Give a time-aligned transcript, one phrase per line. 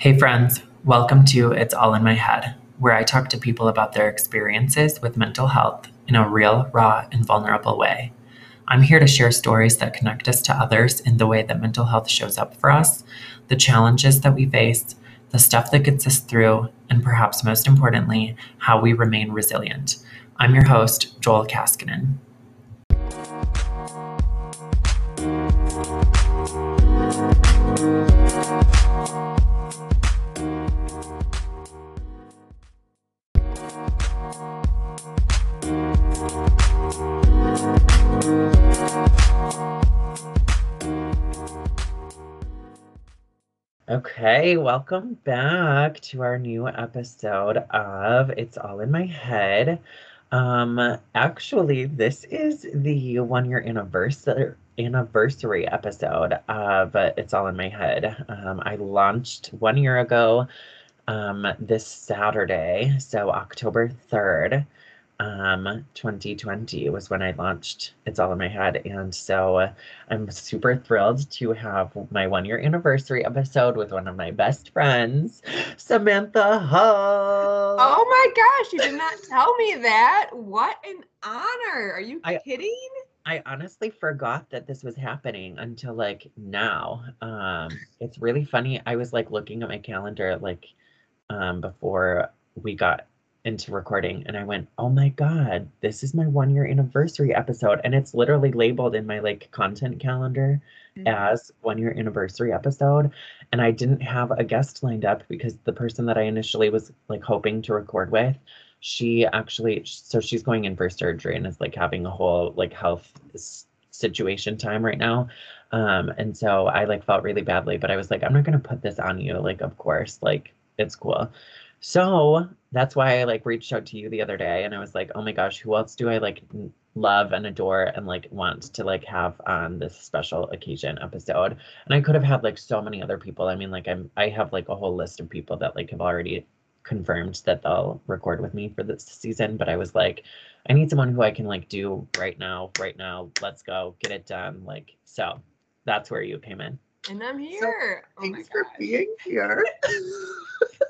[0.00, 3.94] Hey, friends, welcome to It's All in My Head, where I talk to people about
[3.94, 8.12] their experiences with mental health in a real, raw, and vulnerable way.
[8.68, 11.86] I'm here to share stories that connect us to others in the way that mental
[11.86, 13.02] health shows up for us,
[13.48, 14.94] the challenges that we face,
[15.30, 19.96] the stuff that gets us through, and perhaps most importantly, how we remain resilient.
[20.36, 22.18] I'm your host, Joel Kaskinen.
[44.18, 49.78] Okay, welcome back to our new episode of It's All in My Head.
[50.32, 57.68] Um, actually, this is the one year anniversary anniversary episode of It's All in My
[57.68, 58.24] Head.
[58.28, 60.48] Um, I launched one year ago
[61.06, 64.66] um, this Saturday, so October 3rd
[65.20, 68.82] um 2020 was when I launched It's All in My Head.
[68.84, 69.72] And so uh,
[70.10, 74.70] I'm super thrilled to have my one year anniversary episode with one of my best
[74.72, 75.42] friends,
[75.76, 77.76] Samantha Hull.
[77.80, 80.30] Oh my gosh, you did not tell me that.
[80.32, 81.92] What an honor.
[81.92, 82.88] Are you I- kidding?
[83.26, 87.04] I honestly forgot that this was happening until like now.
[87.20, 87.68] Um,
[88.00, 88.80] it's really funny.
[88.86, 90.64] I was like looking at my calendar like
[91.28, 93.04] um, before we got
[93.44, 97.80] into recording and I went, "Oh my god, this is my 1 year anniversary episode."
[97.84, 100.60] And it's literally labeled in my like content calendar
[100.96, 101.06] Mhm.
[101.06, 103.10] as 1 year anniversary episode,
[103.52, 106.92] and I didn't have a guest lined up because the person that I initially was
[107.08, 108.36] like hoping to record with,
[108.80, 112.72] she actually so she's going in for surgery and is like having a whole like
[112.72, 113.12] health
[113.90, 115.28] situation time right now.
[115.72, 118.60] Um and so I like felt really badly, but I was like, I'm not going
[118.60, 119.38] to put this on you.
[119.38, 121.30] Like of course, like it's cool.
[121.80, 124.94] So that's why I like reached out to you the other day and I was
[124.94, 126.42] like, oh my gosh, who else do I like
[126.94, 131.56] love and adore and like want to like have on this special occasion episode?
[131.86, 133.48] And I could have had like so many other people.
[133.48, 136.00] I mean, like I'm I have like a whole list of people that like have
[136.00, 136.46] already
[136.82, 140.24] confirmed that they'll record with me for this season, but I was like,
[140.68, 143.30] I need someone who I can like do right now, right now.
[143.40, 144.62] Let's go, get it done.
[144.64, 145.40] Like so
[145.84, 146.78] that's where you came in.
[147.08, 148.04] And I'm here.
[148.18, 149.64] oh my Thanks for being here.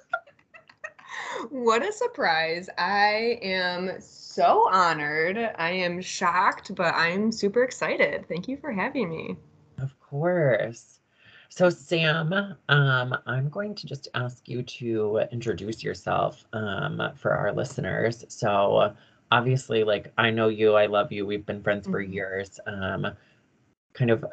[1.50, 2.68] What a surprise.
[2.78, 5.38] I am so honored.
[5.56, 8.26] I am shocked, but I'm super excited.
[8.28, 9.36] Thank you for having me.
[9.78, 11.00] Of course.
[11.48, 12.32] So, Sam,
[12.68, 18.24] um, I'm going to just ask you to introduce yourself um, for our listeners.
[18.28, 18.94] So,
[19.30, 22.12] obviously, like I know you, I love you, we've been friends for Mhm.
[22.12, 22.60] years.
[22.66, 23.16] Um,
[23.94, 24.24] kind of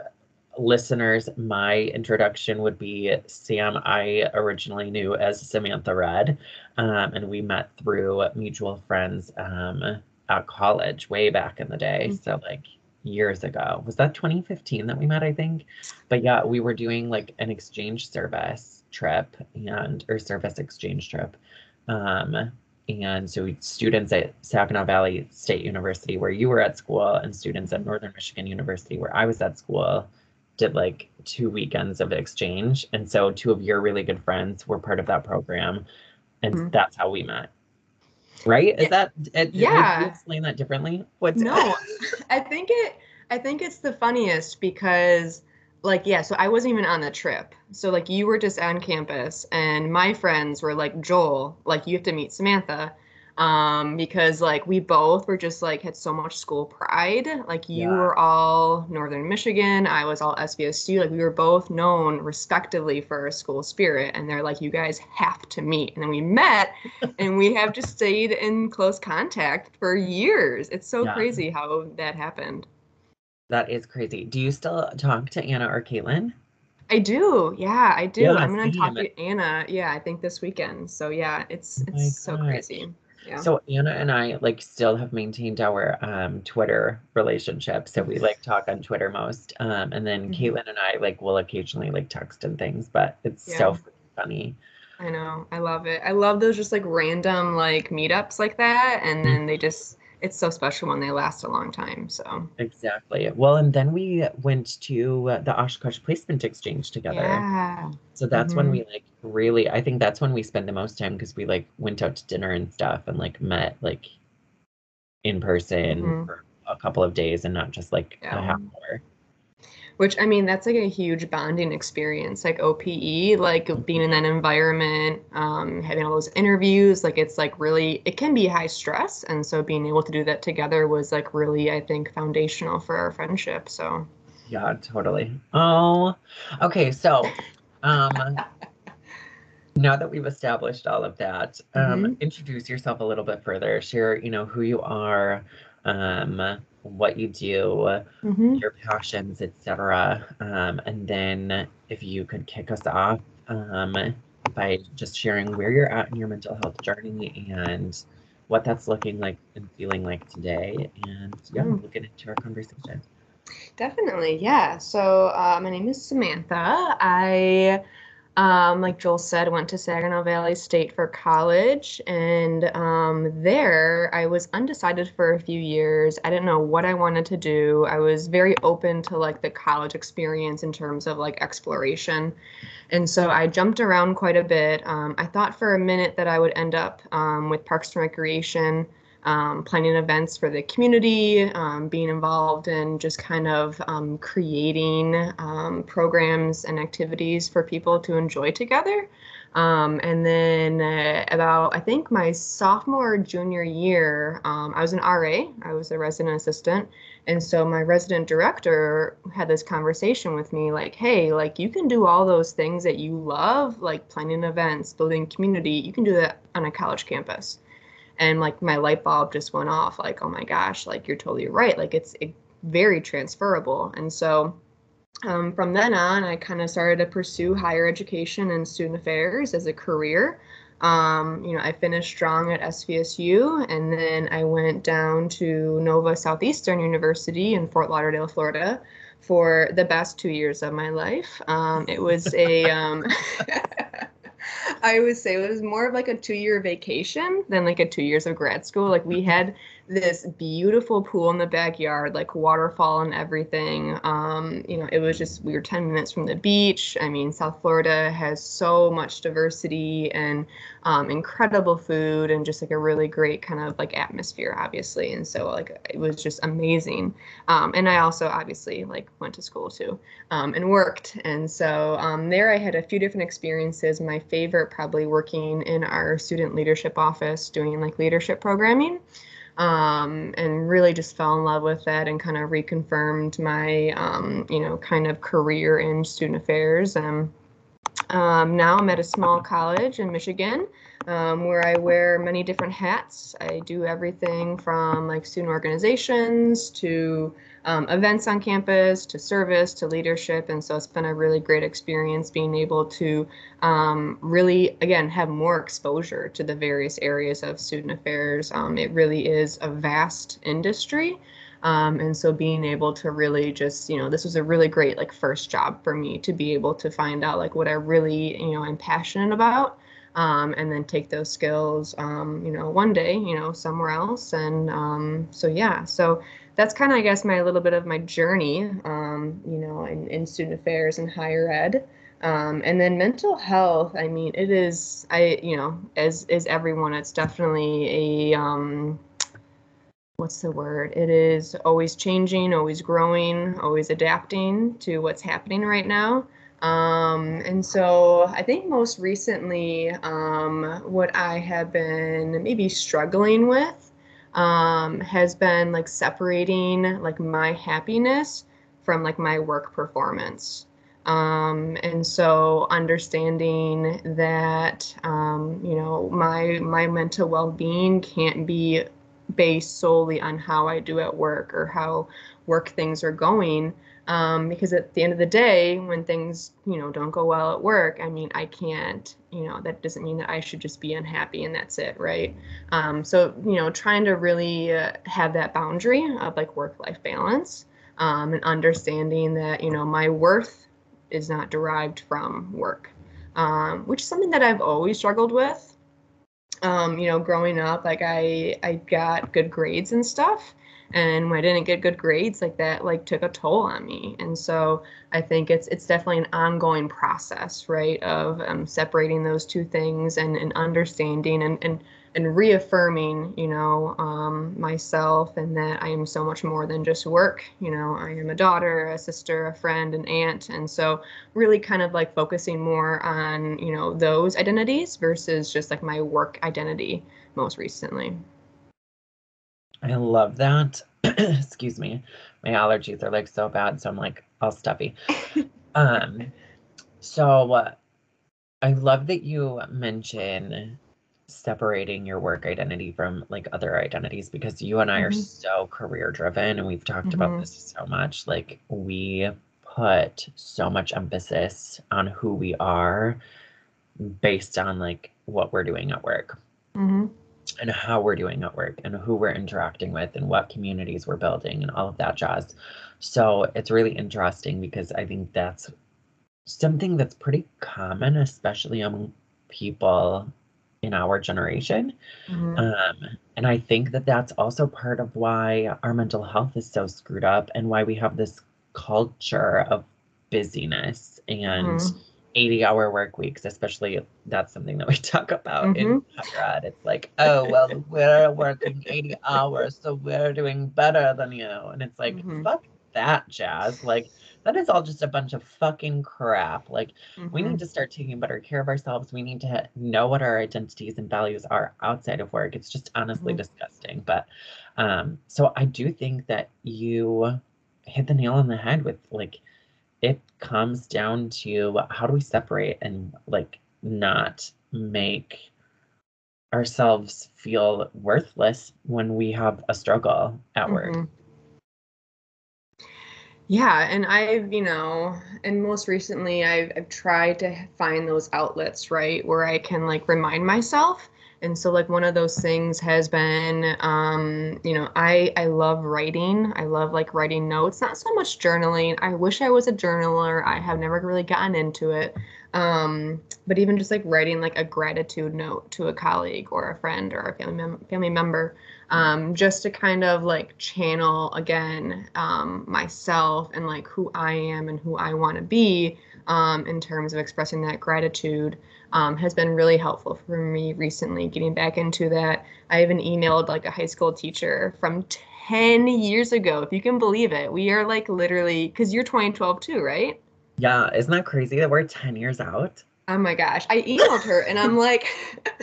[0.58, 3.78] listeners, my introduction would be Sam.
[3.84, 6.38] I originally knew as Samantha Red,
[6.78, 12.08] um, and we met through mutual friends um, at college way back in the day.
[12.10, 12.24] Mhm.
[12.24, 12.64] So, like
[13.06, 13.84] years ago.
[13.86, 15.66] Was that 2015 that we met, I think?
[16.10, 21.38] But yeah, we were doing like an exchange service trip and or service exchange trip.
[21.88, 22.52] Um,
[22.88, 27.74] and so students at Saginaw Valley State University, where you were at school, and students
[27.74, 30.08] at Northern Michigan University, where I was at school,
[30.58, 32.86] did like two weekends of exchange.
[32.94, 35.86] And so two of your really good friends were part of that program.
[36.44, 36.72] And Mhm.
[36.72, 37.52] that's how we met.
[38.46, 38.80] Right?
[38.80, 40.02] Is that it, Yeah.
[40.02, 41.04] you explain that differently?
[41.20, 41.74] What's No,
[42.30, 42.96] I think it
[43.32, 45.42] I think it's the funniest because
[45.82, 47.56] like yeah, so I wasn't even on the trip.
[47.72, 51.96] So like you were just on campus and my friends were like Joel, like you
[51.98, 52.94] have to meet Samantha.
[53.38, 57.28] Um because like we both were just like had so much school pride.
[57.48, 57.98] Like you Yeah.
[57.98, 61.02] were all Northern Michigan, I was all SVSU.
[61.02, 65.00] Like we were both known respectively for our school spirit and they're like you guys
[65.00, 65.94] have to meet.
[65.96, 66.74] And then we met
[67.20, 70.70] and we have just stayed in close contact for years.
[70.70, 71.14] It's so Yeah.
[71.14, 72.68] crazy how that happened.
[73.50, 74.24] That is crazy.
[74.24, 76.34] Do you still talk to Anna or Caitlin?
[76.90, 77.56] I do.
[77.58, 78.24] Yeah, I do.
[78.26, 79.66] Yeah, I'm gonna talk to Anna.
[79.68, 80.90] Yeah, I think this weekend.
[80.92, 82.38] So yeah, it's Oh it's so gosh.
[82.38, 82.94] crazy.
[83.26, 83.38] Yeah.
[83.38, 87.88] So Anna and I like still have maintained our um Twitter relationship.
[87.90, 89.54] So we like talk on Twitter most.
[89.60, 90.36] Um and then Mhm.
[90.36, 93.58] Caitlin and I like will occasionally like text and things, but it's Yeah.
[93.58, 93.78] so
[94.16, 94.58] funny.
[95.00, 95.48] I know.
[95.52, 96.02] I love it.
[96.06, 99.40] I love those just like random like meetups like that, and Mm-hmm.
[99.40, 102.10] then they just it's so special when they last a long time.
[102.10, 103.30] So Exactly.
[103.36, 107.46] Well, and then we went to the Oshkosh Placement Exchange together.
[107.46, 107.92] yeah.
[108.14, 108.72] So that's when Mhm.
[108.72, 111.68] we like really, I think that's when we spend the most time because we like
[111.78, 114.06] went out to dinner and stuff and like met like
[115.24, 116.26] in person Mhm.
[116.26, 118.38] for a couple of days and not just like Yeah.
[118.38, 119.02] a half hour.
[119.98, 124.26] which I mean that's like a huge bonding experience, like OPE, like being in that
[124.26, 129.24] environment, um, having all those interviews, like it's like really it can be high stress,
[129.24, 132.98] and so being able to do that together was like really I think foundational for
[132.98, 133.70] our friendship.
[133.70, 134.06] So
[134.50, 135.32] yeah, totally.
[135.54, 136.16] Oh,
[136.62, 136.92] okay.
[136.92, 137.26] So,
[137.84, 138.12] um,
[139.76, 142.20] now that we've established all of that, um, Mhm.
[142.22, 143.82] introduce yourself a little bit further.
[143.82, 145.44] Share, you know, who you are,
[145.84, 148.60] um, what you do, Mhm.
[148.62, 150.26] your passions, etc.
[150.40, 154.16] Um, and then if you could kick us off um,
[154.54, 158.04] by just sharing where you're at in your mental health journey and
[158.48, 160.90] what that's looking like and feeling like today.
[161.04, 161.82] And yeah, Mm.
[161.82, 163.02] we'll get into our conversation.
[163.78, 164.78] Definitely, yeah.
[164.78, 166.96] So uh, my name is Samantha.
[167.00, 167.84] I,
[168.38, 174.26] um, like Joel said, went to Saginaw Valley State for college, and um, there I
[174.26, 176.20] was undecided for a few years.
[176.24, 177.86] I didn't know what I wanted to do.
[177.86, 182.34] I was very open to like the college experience in terms of like exploration,
[182.92, 184.86] and so I jumped around quite a bit.
[184.86, 188.02] Um, I thought for a minute that I would end up um, with Parks and
[188.02, 188.86] Recreation
[189.26, 195.32] um, planning events for the community, um, being involved in just kind of um, creating
[195.40, 199.10] um, programs and activities for people to enjoy together.
[199.56, 205.00] Um, and then uh, about, I think my sophomore, junior year, um, I was an
[205.00, 206.90] RA, I was a resident assistant.
[207.28, 211.88] And so my resident director had this conversation with me like, hey, like you can
[211.88, 216.14] do all those things that you love, like planning events, building community, you can do
[216.14, 217.60] that on a college campus
[218.20, 221.48] and like my light bulb just went off like oh my gosh like you're totally
[221.48, 222.34] right like it's it,
[222.64, 223.94] very transferable.
[223.96, 224.60] And so
[225.26, 229.54] um, from then on i kind of started to pursue higher education and student affairs
[229.54, 230.40] as a career.
[230.82, 236.18] Um, you know i finished strong at svsu and then i went down to nova
[236.18, 238.82] southeastern university in fort lauderdale florida
[239.26, 241.42] for the best two years of my life.
[241.48, 243.06] Um, it was a um,
[244.82, 247.88] I would say it was more of like a two year vacation than like a
[247.88, 248.90] two years of grad school.
[248.90, 249.56] Like we had
[249.88, 254.00] this beautiful pool in the backyard, like waterfall and everything.
[254.04, 256.98] Um, you know, it was just we were 10 minutes from the beach.
[257.00, 260.48] I mean, South Florida has so much diversity and
[260.84, 265.14] um, incredible food and just like a really great kind of like atmosphere, obviously.
[265.14, 267.14] And so like it was just amazing.
[267.48, 270.00] Um, and I also obviously like went to school too
[270.32, 271.18] um, and worked.
[271.26, 274.02] And so um, there I had a few different experiences.
[274.02, 279.00] My favorite probably working in our student leadership office doing like leadership programming
[279.58, 284.46] um, and really just fell in love with that and kind of reconfirmed my, um,
[284.50, 286.96] you know, kind of career in student affairs.
[286.96, 287.32] And
[288.10, 290.68] um, now I'm at a small college in Michigan
[291.08, 293.36] um, where I wear many different hats.
[293.40, 297.34] I do everything from like student organizations to
[297.66, 300.50] um, events on campus to service to leadership.
[300.50, 303.28] And so it's been a really great experience being able to
[303.62, 308.52] um, really, again, have more exposure to the various areas of student affairs.
[308.52, 311.20] Um, it really is a vast industry.
[311.64, 314.98] Um, and so being able to really just, you know, this was a really great
[314.98, 318.40] like first job for me to be able to find out like what I really,
[318.40, 319.80] you know, I'm passionate about.
[320.14, 324.32] Um, and then take those skills, um, you know, one day, you know, somewhere else.
[324.32, 326.24] And um, so, yeah, so
[326.56, 330.08] that's kind of, I guess, my little bit of my journey, um, you know, in,
[330.08, 331.88] in student affairs and higher ed.
[332.22, 336.94] Um, and then mental health, I mean, it is, I, you know, as is everyone,
[336.94, 338.98] it's definitely a, um,
[340.16, 340.94] what's the word?
[340.96, 346.26] It is always changing, always growing, always adapting to what's happening right now.
[346.62, 353.85] Um, and so I think most recently, um, what I have been maybe struggling with
[354.36, 358.46] um, has been like separating like my happiness
[358.84, 360.68] from like my work performance.
[361.06, 368.84] Um, and so understanding that um, you know my my mental well-being can't be
[369.36, 372.08] based solely on how I do at work or how
[372.46, 373.74] work things are going.
[374.08, 377.54] Um, because at the end of the day, when things, you know, don't go well
[377.54, 380.80] at work, I mean, I can't, you know, that doesn't mean that I should just
[380.80, 382.36] be unhappy and that's it, right?
[382.72, 387.66] Um, so, you know, trying to really uh, have that boundary of like work-life balance
[387.98, 390.68] um, and understanding that, you know, my worth
[391.10, 392.92] is not derived from work,
[393.36, 395.76] um, which is something that I've always struggled with
[396.62, 400.56] um, you know, growing up, like I I got good grades and stuff,
[400.94, 404.16] and when i didn't get good grades like that like took a toll on me
[404.20, 409.46] and so i think it's it's definitely an ongoing process right of um, separating those
[409.46, 411.80] two things and, and understanding and, and
[412.16, 417.06] and reaffirming, you know, um, myself and that I am so much more than just
[417.06, 417.44] work.
[417.60, 421.02] You know, I am a daughter, a sister, a friend, an aunt, and so
[421.34, 426.02] really kind of like focusing more on you know those identities versus just like my
[426.02, 427.04] work identity
[427.36, 428.16] most recently.
[429.92, 430.82] I love that.
[431.04, 432.04] Excuse me,
[432.44, 434.96] my allergies are like so bad, so I'm like all stuffy.
[435.76, 436.32] um,
[437.00, 437.72] so uh,
[438.62, 440.80] I love that you mention
[441.28, 445.08] separating your work identity from like other identities because you and I mm-hmm.
[445.08, 447.22] are so career driven and we've talked mm-hmm.
[447.22, 448.28] about this so much.
[448.28, 449.30] Like we
[449.64, 453.18] put so much emphasis on who we are
[454.22, 456.40] based on like what we're doing at work.
[456.76, 457.08] Mm-hmm.
[457.62, 461.16] And how we're doing at work, and who we're interacting with, and what communities we're
[461.18, 462.56] building, and all of that jazz.
[463.00, 465.70] So it's really interesting because I think that's
[466.46, 469.14] something that's pretty common, especially among
[469.50, 470.32] people
[470.82, 471.94] in our generation.
[472.28, 472.58] Mm-hmm.
[472.58, 476.88] Um, and I think that that's also part of why our mental health is so
[476.88, 478.40] screwed up and why we have this
[478.74, 479.84] culture of
[480.30, 481.98] busyness and mm-hmm.
[482.36, 485.76] 80 hour work weeks, especially that's something that we talk about mm-hmm.
[485.78, 486.66] in undergrad.
[486.66, 491.50] It's like, oh, well, we're working 80 hours, so we're doing better than you.
[491.50, 492.44] And it's like, mm-hmm.
[492.44, 493.84] fuck that jazz.
[493.84, 494.10] Like,
[494.44, 496.70] that is all just a bunch of fucking crap.
[496.70, 497.32] Like, mm-hmm.
[497.32, 499.14] we need to start taking better care of ourselves.
[499.14, 502.56] We need to know what our identities and values are outside of work.
[502.56, 503.38] It's just honestly mm-hmm.
[503.38, 504.04] disgusting.
[504.06, 504.28] But
[504.78, 507.40] um, so I do think that you
[507.84, 509.40] hit the nail on the head with like,
[510.02, 515.52] it comes down to how do we separate and like not make
[516.54, 520.94] ourselves feel worthless when we have a struggle at work.
[520.94, 521.04] Mm-hmm.
[523.48, 528.90] Yeah, and I've, you know, and most recently I've, I've tried to find those outlets,
[528.90, 531.10] right, where I can like remind myself.
[531.46, 535.84] And so like one of those things has been um, you know, I I love
[535.84, 536.52] writing.
[536.56, 538.98] I love like writing notes, not so much journaling.
[539.02, 540.46] I wish I was a journaler.
[540.46, 542.16] I have never really gotten into it.
[542.54, 546.80] Um, but even just like writing like a gratitude note to a colleague or a
[546.80, 548.56] friend or a family mem- family member
[548.90, 554.70] um, just to kind of like channel again um, myself and like who I am
[554.70, 555.98] and who I want to be
[556.28, 558.58] um, in terms of expressing that gratitude
[558.94, 562.46] um, has been really helpful for me recently getting back into that.
[562.70, 565.06] I even emailed like a high school teacher from
[565.48, 567.52] 10 years ago, if you can believe it.
[567.52, 570.20] We are like literally, because you're 2012 too, right?
[570.58, 572.84] Yeah, isn't that crazy that we're 10 years out?
[573.08, 573.68] Oh my gosh.
[573.70, 575.06] I emailed her and I'm like,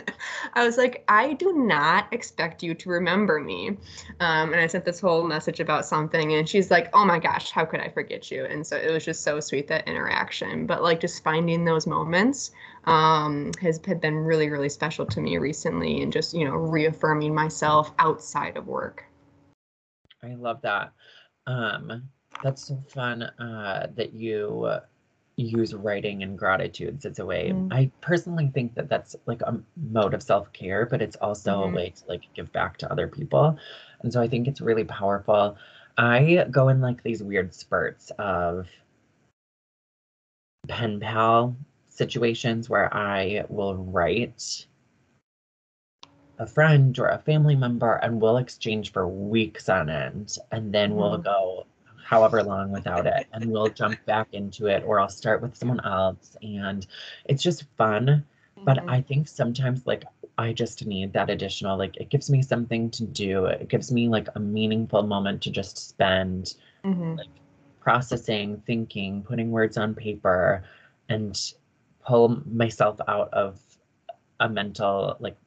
[0.53, 3.69] I was like, I do not expect you to remember me.
[4.21, 7.51] Um, and I sent this whole message about something and she's like, oh my gosh,
[7.51, 8.45] how could I forget you?
[8.45, 10.65] And so it was just so sweet that interaction.
[10.65, 12.51] But like just finding those moments
[12.85, 17.91] um, has been really, really special to me recently and just, you know, reaffirming myself
[17.99, 19.05] outside of work.
[20.23, 20.91] I love that.
[21.47, 22.09] Um,
[22.43, 24.81] that's so fun uh, that you
[25.35, 27.49] use writing and gratitudes as a way.
[27.49, 27.73] Mm.
[27.73, 31.73] I personally think that that's like a mode of self care, but it's also mm-hmm.
[31.73, 33.57] a way to like give back to other people.
[34.01, 35.57] And so I think it's really powerful.
[35.97, 38.67] I go in like these weird spurts of
[40.67, 41.55] pen pal
[41.95, 44.65] situations where I will write
[46.39, 50.37] a friend or a family member and we'll exchange for weeks on end.
[50.51, 51.67] And then we'll go,
[52.03, 55.83] however long without it and we'll jump back into it or I'll start with someone
[55.85, 56.85] else and
[57.25, 58.65] it's just fun mm-hmm.
[58.65, 60.03] but I think sometimes like
[60.37, 64.09] I just need that additional like it gives me something to do it gives me
[64.09, 67.15] like a meaningful moment to just spend mm-hmm.
[67.15, 67.27] like
[67.79, 70.63] processing thinking putting words on paper
[71.09, 71.53] and
[72.05, 73.59] pull myself out of
[74.39, 75.37] a mental like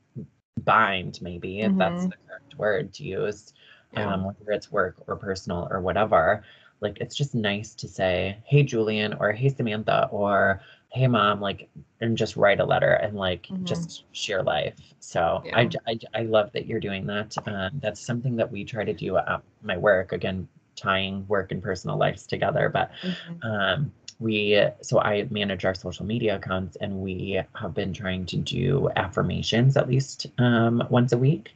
[0.65, 1.73] bind maybe mm-hmm.
[1.73, 2.11] if that's mm-hmm.
[2.11, 3.53] the correct word to use
[3.93, 4.13] yeah.
[4.13, 6.45] um, whether it's work or personal or whatever.
[6.81, 10.61] Like it's just nice to say, "Hey, Julian," or "Hey, Samantha," or
[10.91, 11.69] "Hey, mom," like,
[12.01, 13.65] and just write a letter and like mm-hmm.
[13.65, 14.75] just share life.
[15.01, 15.57] So yeah.
[15.57, 17.35] I, I I love that you're doing that.
[17.47, 20.13] Uh, that's something that we try to do at my work.
[20.13, 22.91] Again, tying work and personal lives together, but.
[23.03, 23.51] Mm-hmm.
[23.51, 28.37] Um, we so i manage our social media accounts and we have been trying to
[28.37, 31.51] do affirmations at least um, once a week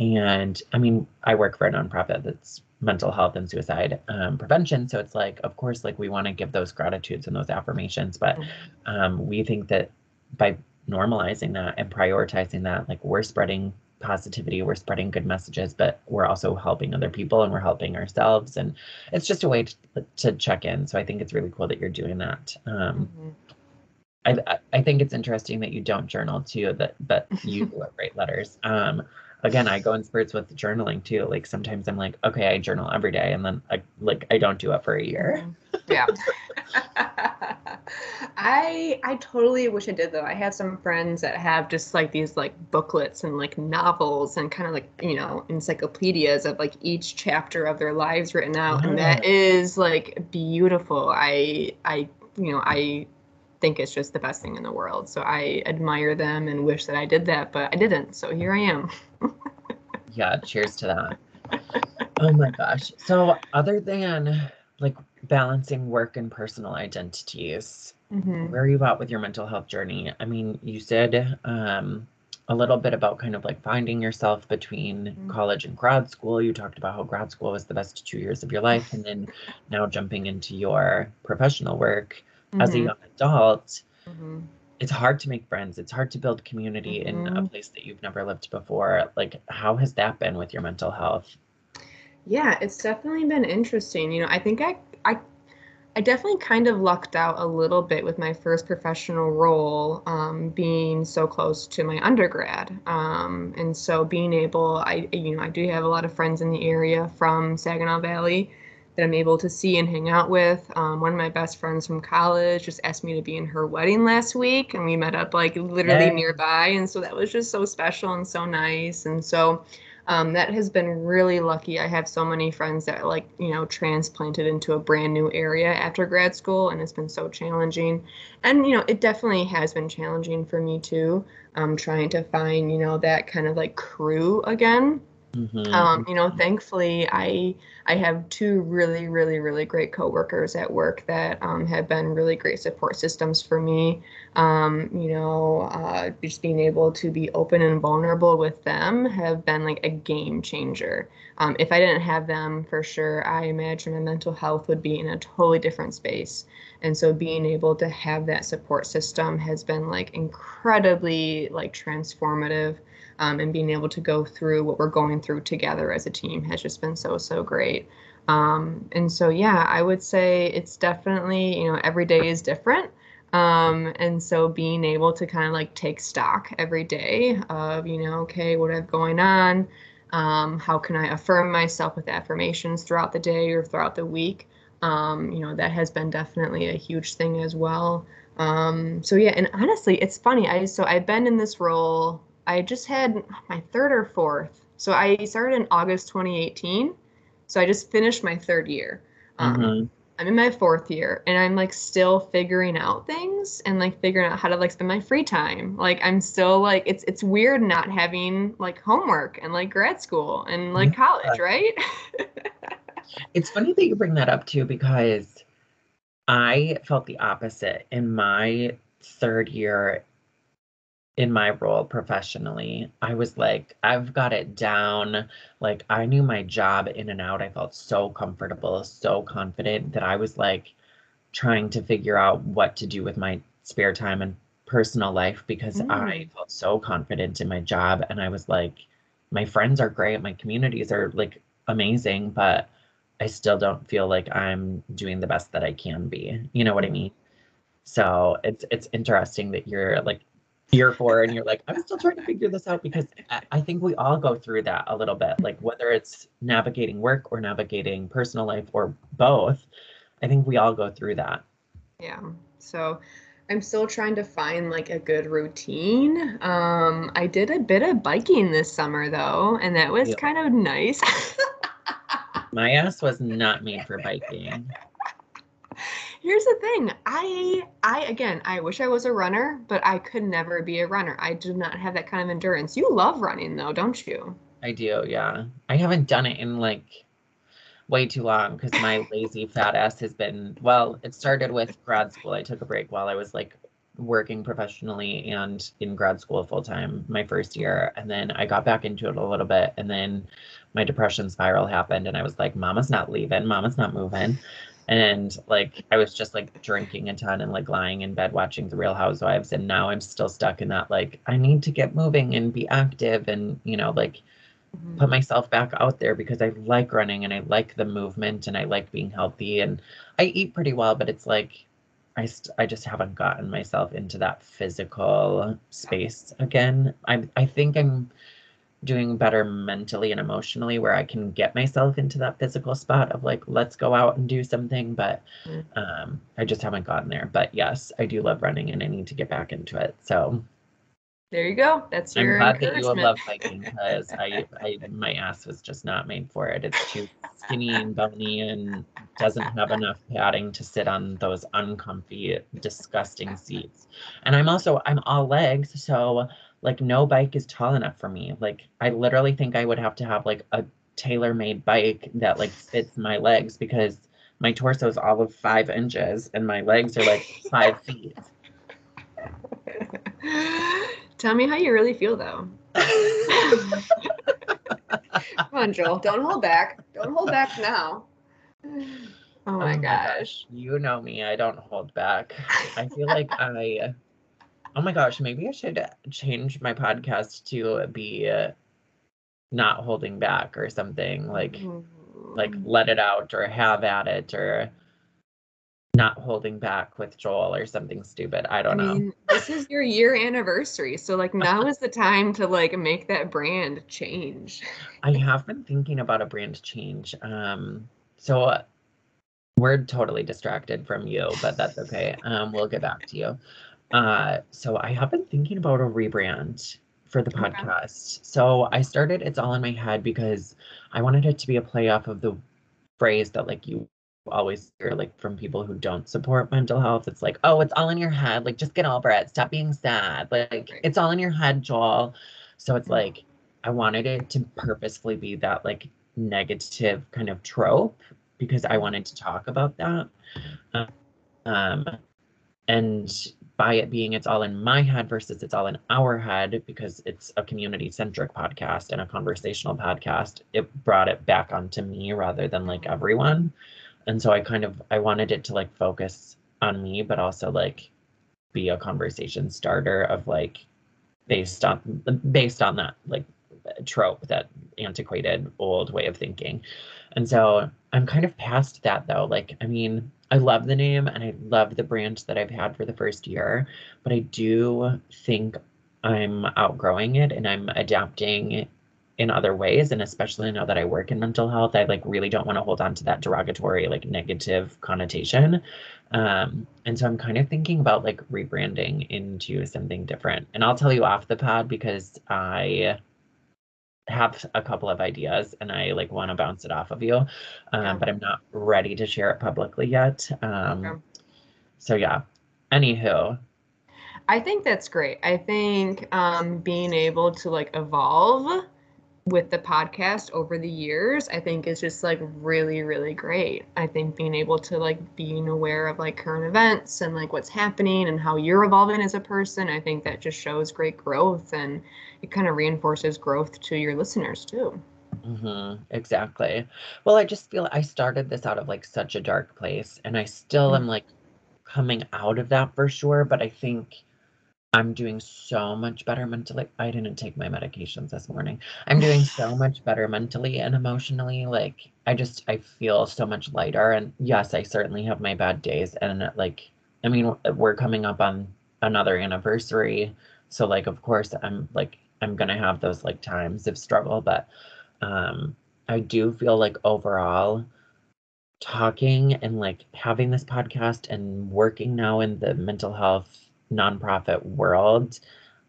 [0.00, 4.88] and I mean, I work for a nonprofit that's mental health and suicide um, prevention.
[4.88, 8.16] So it's like, of course, like we want to give those gratitudes and those affirmations,
[8.16, 8.38] but
[8.86, 9.90] um, we think that
[10.36, 10.56] by
[10.88, 16.26] normalizing that and prioritizing that, like we're spreading positivity we're spreading good messages but we're
[16.26, 18.56] also helping other people and we're helping ourselves.
[18.56, 18.74] And
[19.12, 20.86] it's just a way to, to check in.
[20.86, 22.54] So i think it's really cool that you're doing that.
[22.66, 23.28] Um, mm-hmm.
[24.24, 28.58] I, I think it's interesting that you don't journal too that but you write letters.
[28.62, 29.02] Um,
[29.44, 31.24] again i go in spurts with journaling too.
[31.24, 34.58] Like sometimes i'm like okay i journal every day and then i like i don't
[34.58, 35.38] do it for a year.
[35.38, 35.50] Mm-hmm.
[35.88, 36.06] Yeah
[38.36, 42.12] i i totally wish i did though i have some friends that have just like
[42.12, 46.74] these like booklets and like novels and kind of like you know encyclopedias of like
[46.80, 49.30] each chapter of their lives written out and that mm-hmm.
[49.30, 53.06] is like beautiful i i you know i
[53.62, 55.08] think it's just the best thing in the world.
[55.08, 58.14] So I admire them and wish that I did that, but I didn't.
[58.14, 58.90] So here I am.
[60.12, 61.18] yeah, cheers to that.
[62.20, 62.92] Oh my gosh.
[62.98, 64.48] So other than
[64.78, 68.50] like balancing work and personal identities, mm-hmm.
[68.50, 70.12] where are you at with your mental health journey?
[70.18, 72.06] I mean, you said um
[72.48, 75.30] a little bit about kind of like finding yourself between mm-hmm.
[75.30, 76.42] college and grad school.
[76.42, 79.04] You talked about how grad school was the best two years of your life, and
[79.04, 79.28] then
[79.70, 82.60] now jumping into your professional work mm-hmm.
[82.60, 82.86] as a mm-hmm.
[82.86, 84.40] young adult, mm-hmm.
[84.80, 85.78] it's hard to make friends.
[85.78, 87.46] It's hard to build community in a mm-hmm.
[87.46, 89.12] place that you've never lived before.
[89.16, 91.28] Like, how has that been with your mental health?
[92.26, 94.12] Yeah, it's definitely been interesting.
[94.12, 95.18] You know, I think I I
[95.94, 100.48] I definitely kind of lucked out a little bit with my first professional role um,
[100.48, 102.78] being so close to my undergrad.
[102.86, 106.40] Um, and so being able, I, you know, I do have a lot of friends
[106.40, 108.50] in the area from Saginaw Valley
[108.96, 110.70] that I'm able to see and hang out with.
[110.76, 113.66] Um, one of my best friends from college just asked me to be in her
[113.66, 116.14] wedding last week, and we met up like literally Yay.
[116.14, 116.68] nearby.
[116.68, 119.04] And so that was just so special and so nice.
[119.04, 119.64] And so
[120.08, 121.78] um, that has been really lucky.
[121.78, 125.72] I have so many friends that like you know transplanted into a brand new area
[125.72, 128.04] after grad school, and it's been so challenging.
[128.42, 131.24] And you know it definitely has been challenging for me too.
[131.54, 135.00] Um, trying to find you know that kind of like crew again.
[135.34, 135.72] Mm-hmm.
[135.72, 137.54] Um, you know, thankfully, I
[137.86, 142.36] I have two really, really, really great coworkers at work that um, have been really
[142.36, 144.02] great support systems for me.
[144.36, 149.44] Um, you know, uh, just being able to be open and vulnerable with them have
[149.44, 151.08] been like a game changer.
[151.38, 154.98] Um, if I didn't have them, for sure, I imagine my mental health would be
[155.00, 156.44] in a totally different space.
[156.82, 162.76] And so, being able to have that support system has been like incredibly like transformative
[163.18, 166.42] um, and being able to go through what we're going through together as a team
[166.44, 167.88] has just been so so great.
[168.28, 172.90] Um, and so yeah i would say it's definitely you know every day is different.
[173.32, 177.98] Um, and so being able to kind of like take stock every day of you
[177.98, 179.68] know okay what i've going on?
[180.12, 184.48] Um, how can i affirm myself with affirmations throughout the day or throughout the week
[184.82, 188.06] um, you know that has been definitely a huge thing as well
[188.38, 192.62] um, so yeah and honestly it's funny i so i've been in this role I
[192.62, 194.60] just had my third or fourth.
[194.76, 196.94] So I started in August 2018.
[197.46, 199.02] So I just finished my third year.
[199.38, 199.86] Um, mm-hmm.
[200.18, 204.30] I'm in my fourth year and I'm like still figuring out things and like figuring
[204.30, 205.76] out how to like spend my free time.
[205.76, 210.44] Like I'm still like it's it's weird not having like homework and like grad school
[210.44, 211.72] and like college, right?
[213.34, 215.44] it's funny that you bring that up too because
[216.28, 220.04] I felt the opposite in my third year
[221.16, 225.28] in my role professionally, I was like, I've got it down.
[225.60, 227.42] Like, I knew my job in and out.
[227.42, 230.72] I felt so comfortable, so confident that I was like
[231.32, 235.76] trying to figure out what to do with my spare time and personal life because
[235.76, 235.90] mm.
[235.90, 238.04] I felt so confident in my job.
[238.08, 238.86] And I was like,
[239.30, 242.68] my friends are great, my communities are like amazing, but
[243.22, 246.40] I still don't feel like I'm doing the best that I can be.
[246.52, 247.12] You know what I mean?
[247.84, 250.22] So it's it's interesting that you're like
[250.72, 253.06] year four and you're like, I'm still trying to figure this out because
[253.52, 257.30] I think we all go through that a little bit, like whether it's navigating work
[257.30, 259.66] or navigating personal life or both.
[260.20, 261.44] I think we all go through that.
[262.00, 262.18] Yeah.
[262.58, 262.98] So
[263.50, 266.38] I'm still trying to find like a good routine.
[266.40, 270.18] Um, I did a bit of biking this summer though, and that was yep.
[270.18, 271.00] kind of nice.
[272.52, 274.70] My ass was not made for biking.
[276.22, 276.92] Here's the thing.
[277.06, 280.86] I i again i wish i was a runner but i could never be a
[280.86, 281.16] runner.
[281.18, 282.76] I do not have that kind of endurance.
[282.76, 284.36] You love running though don't you?
[284.62, 285.44] I do yeah.
[285.68, 286.84] I haven't done it in like
[287.88, 292.12] way too long because my lazy fat ass has been well it started with grad
[292.12, 292.32] school.
[292.32, 293.56] I took a break while i was like
[293.98, 298.64] working professionally and in grad school full time my first year and then i got
[298.64, 300.26] back into it a little bit and then
[300.74, 304.38] my depression spiral happened and i was like mama's not leaving mama's not moving
[304.88, 308.68] and like I was just like drinking a ton and like lying in bed watching
[308.68, 311.94] The Real Housewives, and now I'm still stuck in that like I need to get
[311.94, 314.22] moving and be active and you know like
[314.76, 314.98] Mm-hmm.
[314.98, 318.56] put myself back out there because I like running and I like the movement and
[318.56, 319.80] I like being healthy and
[320.18, 321.66] I eat pretty well, but it's like
[322.16, 326.94] I st- I just haven't gotten myself into that physical space again.
[327.08, 328.10] I I think I'm
[328.84, 333.24] doing better mentally and emotionally where I can get myself into that physical spot of
[333.24, 335.64] like let's go out and do something, but Mm.
[335.76, 337.28] um I just haven't gotten there.
[337.32, 339.94] But yes, I do love running and I need to get back into it.
[340.02, 340.44] So
[341.30, 341.84] There you go.
[341.90, 345.84] That's your I'm glad that you love hiking because I, I my ass was just
[345.84, 346.64] not made for it.
[346.64, 348.84] It's too skinny and bony and
[349.16, 353.88] doesn't have enough padding to sit on those uncomfy, disgusting seats.
[354.24, 356.28] And I'm also I'm all legs, so
[356.62, 358.34] like no bike is tall enough for me.
[358.40, 360.64] Like I literally think I would have to have like a
[360.96, 363.98] tailor-made bike that like fits my legs because
[364.38, 368.16] my torso is all of five inches and my legs are like five feet.
[371.18, 372.48] Tell me how you really feel, though.
[375.36, 375.98] Come on, Joel.
[375.98, 376.80] Don't hold back.
[376.94, 378.04] Don't hold back now.
[379.46, 380.46] Oh my oh gosh.
[380.50, 382.34] You know me, I don't hold back.
[382.76, 383.94] I feel like I
[384.74, 388.52] Oh my gosh, maybe I should change my podcast to be uh,
[389.50, 391.60] not holding back or something like
[392.34, 394.70] like let it out or have at it or
[395.94, 398.46] not holding back with Joel or something stupid.
[398.48, 398.94] I I don't know.
[398.94, 403.08] mean, this is your year anniversary, so like now is the time to like make
[403.08, 404.62] that brand change.
[405.02, 407.14] I have been thinking about a brand change.
[407.20, 408.62] Um so uh,
[409.58, 412.16] we're totally distracted from you, but that's okay.
[412.24, 413.38] Um we'll get back to you.
[413.92, 417.50] Uh so I have been thinking about a rebrand for the Okay.
[417.52, 418.24] podcast.
[418.24, 420.56] So I started It's All in My Head because
[420.92, 422.36] I wanted it to be a play off of the
[422.98, 423.88] phrase that like you
[424.30, 427.08] always hear like from people who don't support mental health.
[427.08, 428.44] It's like, oh, it's all in your head.
[428.46, 429.28] Like just get over it.
[429.30, 430.28] Stop being sad.
[430.30, 430.80] Like Right.
[430.84, 432.14] it's all in your head, Joel.
[432.56, 432.90] So it's Mhm.
[432.90, 433.24] like
[433.64, 438.00] I wanted it to purposefully be that like negative kind of trope
[438.38, 440.08] because I wanted to talk about that.
[441.44, 441.84] Um,
[442.68, 443.10] and
[443.56, 447.02] by it being it's all in my head versus it's all in our head because
[447.06, 452.12] it's a community centric podcast and a conversational podcast, it brought it back onto me
[452.12, 453.52] rather than like everyone.
[454.06, 457.50] And so I kind of I wanted it to like focus on me, but also
[457.50, 457.90] like
[458.52, 460.66] be a conversation starter of like
[461.28, 461.80] based on
[462.30, 463.24] based on that like
[463.84, 466.60] trope that antiquated old way of thinking
[467.12, 471.06] and so i'm kind of past that though like i mean i love the name
[471.06, 473.66] and i love the brand that i've had for the first year
[474.02, 475.56] but i do think
[476.02, 478.66] i'm outgrowing it and i'm adapting
[479.18, 482.28] in other ways and especially now that i work in mental health i like really
[482.28, 485.62] don't want to hold on to that derogatory like negative connotation
[486.12, 490.46] um, and so I'm kind of thinking about like rebranding into something different.
[490.52, 492.98] And I'll tell you off the pod because I
[494.08, 497.16] have a couple of ideas and I like want to bounce it off of you.
[497.16, 497.26] Um,
[497.72, 497.94] Yeah.
[497.98, 500.28] but I'm not ready to share it publicly yet.
[500.42, 501.02] Um,
[501.78, 502.22] so yeah.
[502.72, 503.38] Anywho,
[504.28, 505.18] I think that's great.
[505.22, 508.64] I think um, being able to like evolve
[509.26, 513.64] with the podcast over the years, I think is just like really, really great.
[513.76, 517.48] I think being able to like being aware of like current events and like what's
[517.48, 521.52] happening and how you're evolving as a person, I think that just shows great growth
[521.52, 521.82] and
[522.22, 524.80] it kind of reinforces growth to your listeners too.
[525.24, 526.66] hmm exactly.
[527.04, 530.16] Well, I just feel I started this out of like such a dark place and
[530.18, 530.76] I still Mhm.
[530.76, 531.06] am like
[531.64, 533.94] coming out of that for sure, but I think
[534.74, 536.66] I'm doing so much better mentally.
[536.78, 538.60] I didn't take my medications this morning.
[538.86, 541.44] I'm doing so much better mentally and emotionally.
[541.44, 543.90] Like I just I feel so much lighter.
[543.92, 545.94] And yes, I certainly have my bad days.
[545.96, 546.70] And like
[547.04, 548.48] I mean, we're coming up on
[548.80, 550.14] another anniversary,
[550.48, 554.48] so like of course I'm like I'm gonna have those like times of struggle, but
[555.02, 555.54] um
[555.88, 557.64] I do feel like overall
[558.60, 565.18] talking and like having this podcast and working now in the mental health nonprofit world,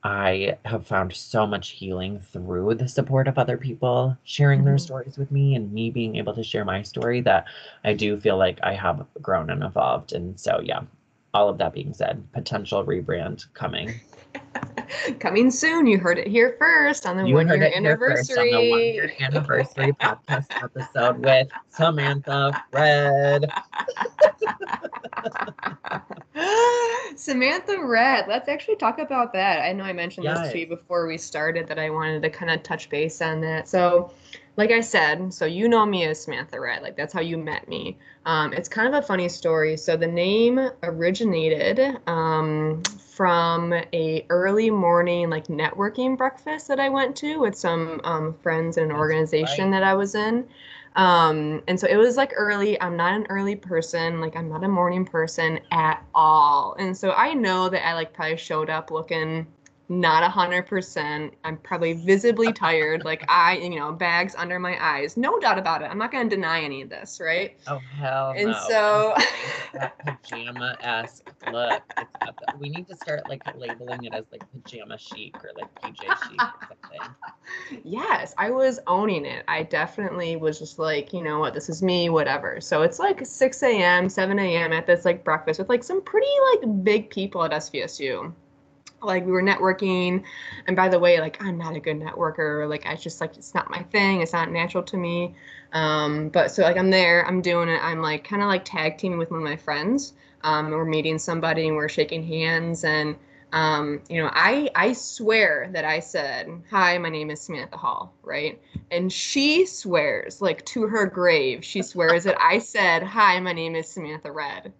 [0.04, 4.82] I have found so much healing through the support of other people sharing their Mhm.
[4.82, 7.46] stories with me and me being able to share my story that
[7.86, 10.12] I do feel like I have grown and evolved.
[10.12, 10.82] And so, yeah,
[11.34, 13.94] all of that being said, potential rebrand coming.
[15.20, 15.88] Coming soon.
[15.88, 18.46] You heard it here first on the You one heard year it here first on
[18.46, 19.24] the one year anniversary.
[19.26, 23.46] anniversary podcast episode with Samantha Red.
[27.16, 28.26] Samantha Red.
[28.28, 29.62] Let's actually talk about that.
[29.62, 32.52] I know I mentioned this to you before we started that I wanted to kind
[32.52, 33.68] of touch base on that.
[33.68, 34.12] So,
[34.56, 36.84] like I said, so you know me as Samantha Red.
[36.84, 37.98] Like that's how you met me.
[38.26, 39.76] Um, it's kind of a funny story.
[39.78, 47.16] So the name originated um, from a early morning like networking breakfast that I went
[47.18, 49.80] to with some um, friends in an organization right.
[49.80, 50.48] that I was in.
[50.96, 52.80] Um, and so it was like early.
[52.80, 54.22] I'm not an early person.
[54.22, 56.76] Like I'm not a morning person at all.
[56.78, 59.48] And so I know that I like probably showed up looking
[59.90, 61.34] not a hundred percent.
[61.44, 63.04] I'm probably visibly tired.
[63.04, 65.18] Like I, you know, bags under my eyes.
[65.18, 65.86] No doubt about it.
[65.86, 67.58] I'm not going to deny any of this, right?
[67.68, 68.66] Oh hell and no.
[68.68, 69.16] so
[70.06, 71.84] pajama esque look.
[72.60, 76.40] We need to start like labeling it as like pajama chic or like PJ chic
[76.40, 77.82] or something.
[77.84, 79.44] Yes, I was owning it.
[79.48, 82.62] I definitely was just like, you know what, this is me, whatever.
[82.62, 84.72] So it's like 6 a.m., 7 a.m.
[84.72, 88.34] at this like breakfast with like some pretty like big people at SVSU
[89.06, 90.24] like we were networking
[90.68, 93.54] and by the way like i'm not a good networker like i just like it's
[93.54, 95.36] not my thing it's not natural to me.
[95.74, 98.98] Um, but so like i'm there i'm doing it i'm like kind of like tag
[98.98, 100.14] teaming with one of my friends
[100.44, 103.16] um, we're meeting somebody and we're shaking hands and
[103.54, 108.14] um, you know i i swear that i said hi my name is samantha hull
[108.24, 108.62] right?
[108.92, 113.76] And she swears like to her grave she swears that i said hi my name
[113.76, 114.74] is samantha red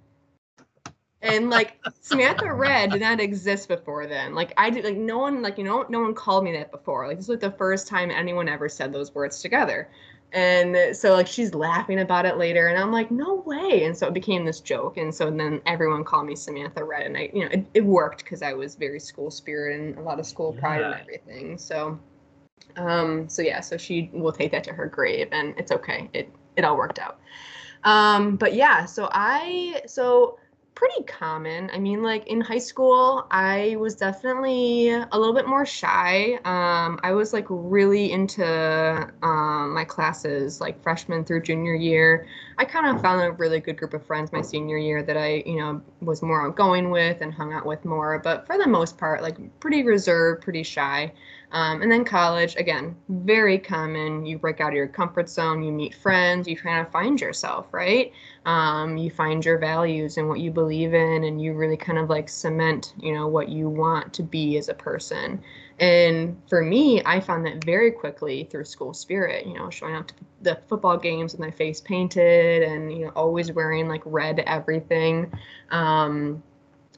[1.24, 4.36] and like Samantha Red did not exist before then.
[4.36, 7.08] Like I did, like no one, like you know, no one called me that before.
[7.08, 9.90] Like this was like the first time anyone ever said those words together.
[10.34, 13.86] And so like she's laughing about it later, and I'm like, no way.
[13.86, 17.16] And so it became this joke, and so then everyone called me Samantha Red, and
[17.16, 20.20] I, you know, it, it worked because I was very school spirit and a lot
[20.20, 20.92] of school pride yeah.
[20.92, 21.58] and everything.
[21.58, 22.00] So,
[22.78, 26.10] um, so yeah, so she will take that to her grave, and it's okay.
[26.14, 27.20] It it all worked out.
[27.84, 30.40] Um, but yeah, so I so
[30.84, 31.70] pretty common.
[31.74, 36.34] I mean, like in high school, I was definitely a little bit more shy.
[36.44, 38.44] Um, I was like really into
[39.24, 42.28] um, my classes, like freshman through junior year.
[42.58, 45.44] I kind of found a really good group of friends my senior year that I,
[45.46, 48.20] you know, was more outgoing with and hung out with more.
[48.20, 51.12] But for the most part, like pretty reserved, pretty shy.
[51.52, 54.26] Um, and then college, again, very common.
[54.26, 57.68] You break out of your comfort zone, you meet friends, you kind of find yourself,
[57.72, 58.12] right?
[58.46, 62.10] Um, you find your values and what you believe in, and you really kind of
[62.10, 65.44] like cement, you know, what you want to be as a person.
[65.80, 70.08] And for me, I found that very quickly through school spirit, you know, showing up
[70.08, 74.40] to the football games with my face painted and, you know, always wearing like red
[74.42, 75.32] everything.
[75.72, 76.44] Um,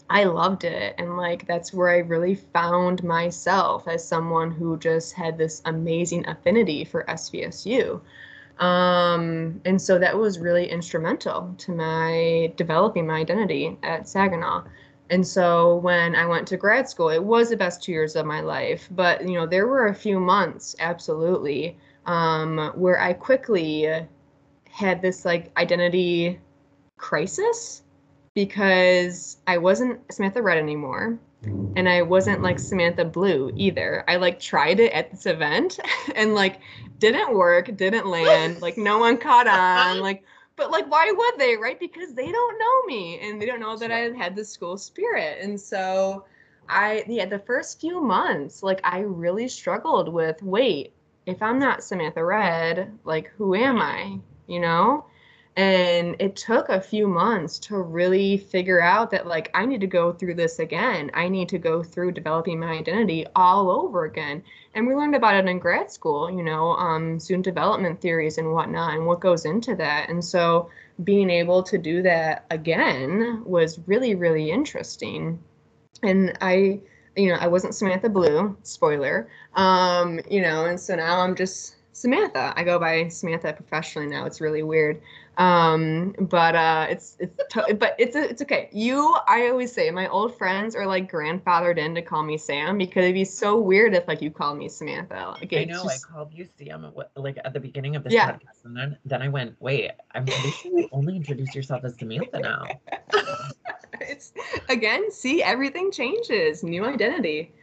[0.09, 0.95] I loved it.
[0.97, 6.27] And like that's where I really found myself as someone who just had this amazing
[6.27, 8.01] affinity for SVSU.
[8.59, 14.63] Um, and so that was really instrumental to my developing my identity at Saginaw.
[15.09, 18.25] And so when I went to grad school, it was the best two years of
[18.25, 18.87] my life.
[18.91, 24.07] But you know, there were a few months, absolutely, um, where I quickly
[24.69, 26.39] had this like identity
[26.97, 27.83] crisis
[28.33, 31.19] because I wasn't Samantha Red anymore
[31.75, 34.03] and I wasn't like Samantha Blue either.
[34.07, 35.79] I like tried it at this event
[36.15, 36.59] and like
[36.99, 40.23] didn't work, didn't land, like no one caught on, like
[40.55, 41.79] but like why would they, right?
[41.79, 45.39] Because they don't know me and they don't know that I had the school spirit.
[45.41, 46.25] And so
[46.69, 50.93] I yeah, the first few months, like I really struggled with wait,
[51.25, 54.19] if I'm not Samantha Red, like who am I?
[54.47, 55.05] You know?
[55.57, 59.87] And it took a few months to really figure out that like i need to
[59.87, 61.09] go through this again.
[61.13, 64.43] I need to go through developing my identity all over again.
[64.73, 68.51] And we learned about it in grad school you know um, student development theories and
[68.51, 70.09] whatnot and what goes into that.
[70.09, 70.69] And so
[71.03, 75.39] being able to do that again was really really interesting.
[76.03, 76.81] And i
[77.15, 81.77] you know i wasn't samantha blue spoiler um, you know and so now i'm just
[81.95, 82.53] samantha.
[82.55, 84.25] I go by samantha professionally now.
[84.25, 85.01] It's really weird
[85.37, 88.69] um but uh it's it's to- but it's it's okay.
[88.71, 92.77] You i always say my old friends are like grandfathered in to call me sam
[92.77, 95.35] because it'd be so weird if like you called me samantha.
[95.39, 96.05] Like i know just...
[96.07, 98.31] i called you sam like at the beginning of this yeah.
[98.31, 101.95] podcast and then then i went wait i'm pretty sure you only introduce yourself as
[101.97, 102.65] samantha now.
[104.01, 104.33] It's
[104.69, 107.53] again see everything changes new identity.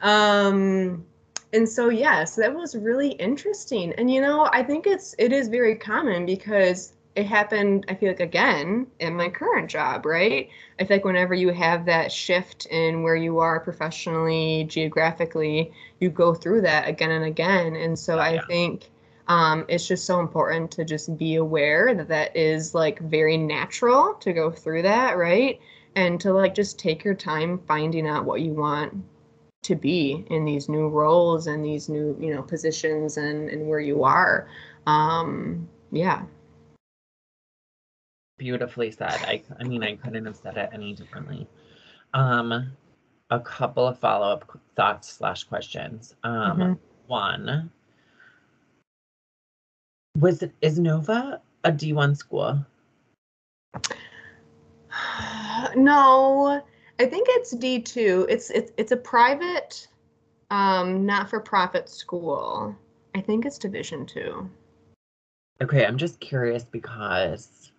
[0.00, 1.04] Um
[1.52, 3.92] and so yeah so that was really interesting.
[3.94, 8.08] And you know i think it's it is very common because it happened i feel
[8.08, 10.48] like again in my current job right?
[10.78, 16.10] I feel like whenever you have that shift in where you are professionally geographically you
[16.10, 17.76] go through that again and again.
[17.76, 18.22] And so yeah.
[18.22, 18.90] i think
[19.28, 24.14] um, it's just so important to just be aware that that is like very natural
[24.14, 25.60] to go through that right?
[25.96, 29.04] And to like just take your time finding out what you want
[29.62, 33.80] to be in these new roles and these new you know positions and and where
[33.80, 34.48] you are.
[34.86, 36.22] Um yeah
[38.40, 39.12] beautifully said.
[39.32, 41.46] I i mean i couldn't have said it any differently.
[42.14, 42.72] Um
[43.30, 46.16] a couple of follow-up thoughts slash questions.
[46.24, 46.78] Um Mhm.
[47.06, 47.70] one
[50.18, 52.64] was it is nova a d1 school?
[55.76, 56.62] No
[56.98, 59.86] i think it's d2 it's it's it's a private
[60.50, 62.74] um not-for-profit school.
[63.14, 64.48] I think it's division 2
[65.62, 67.69] Okay, I'm just curious because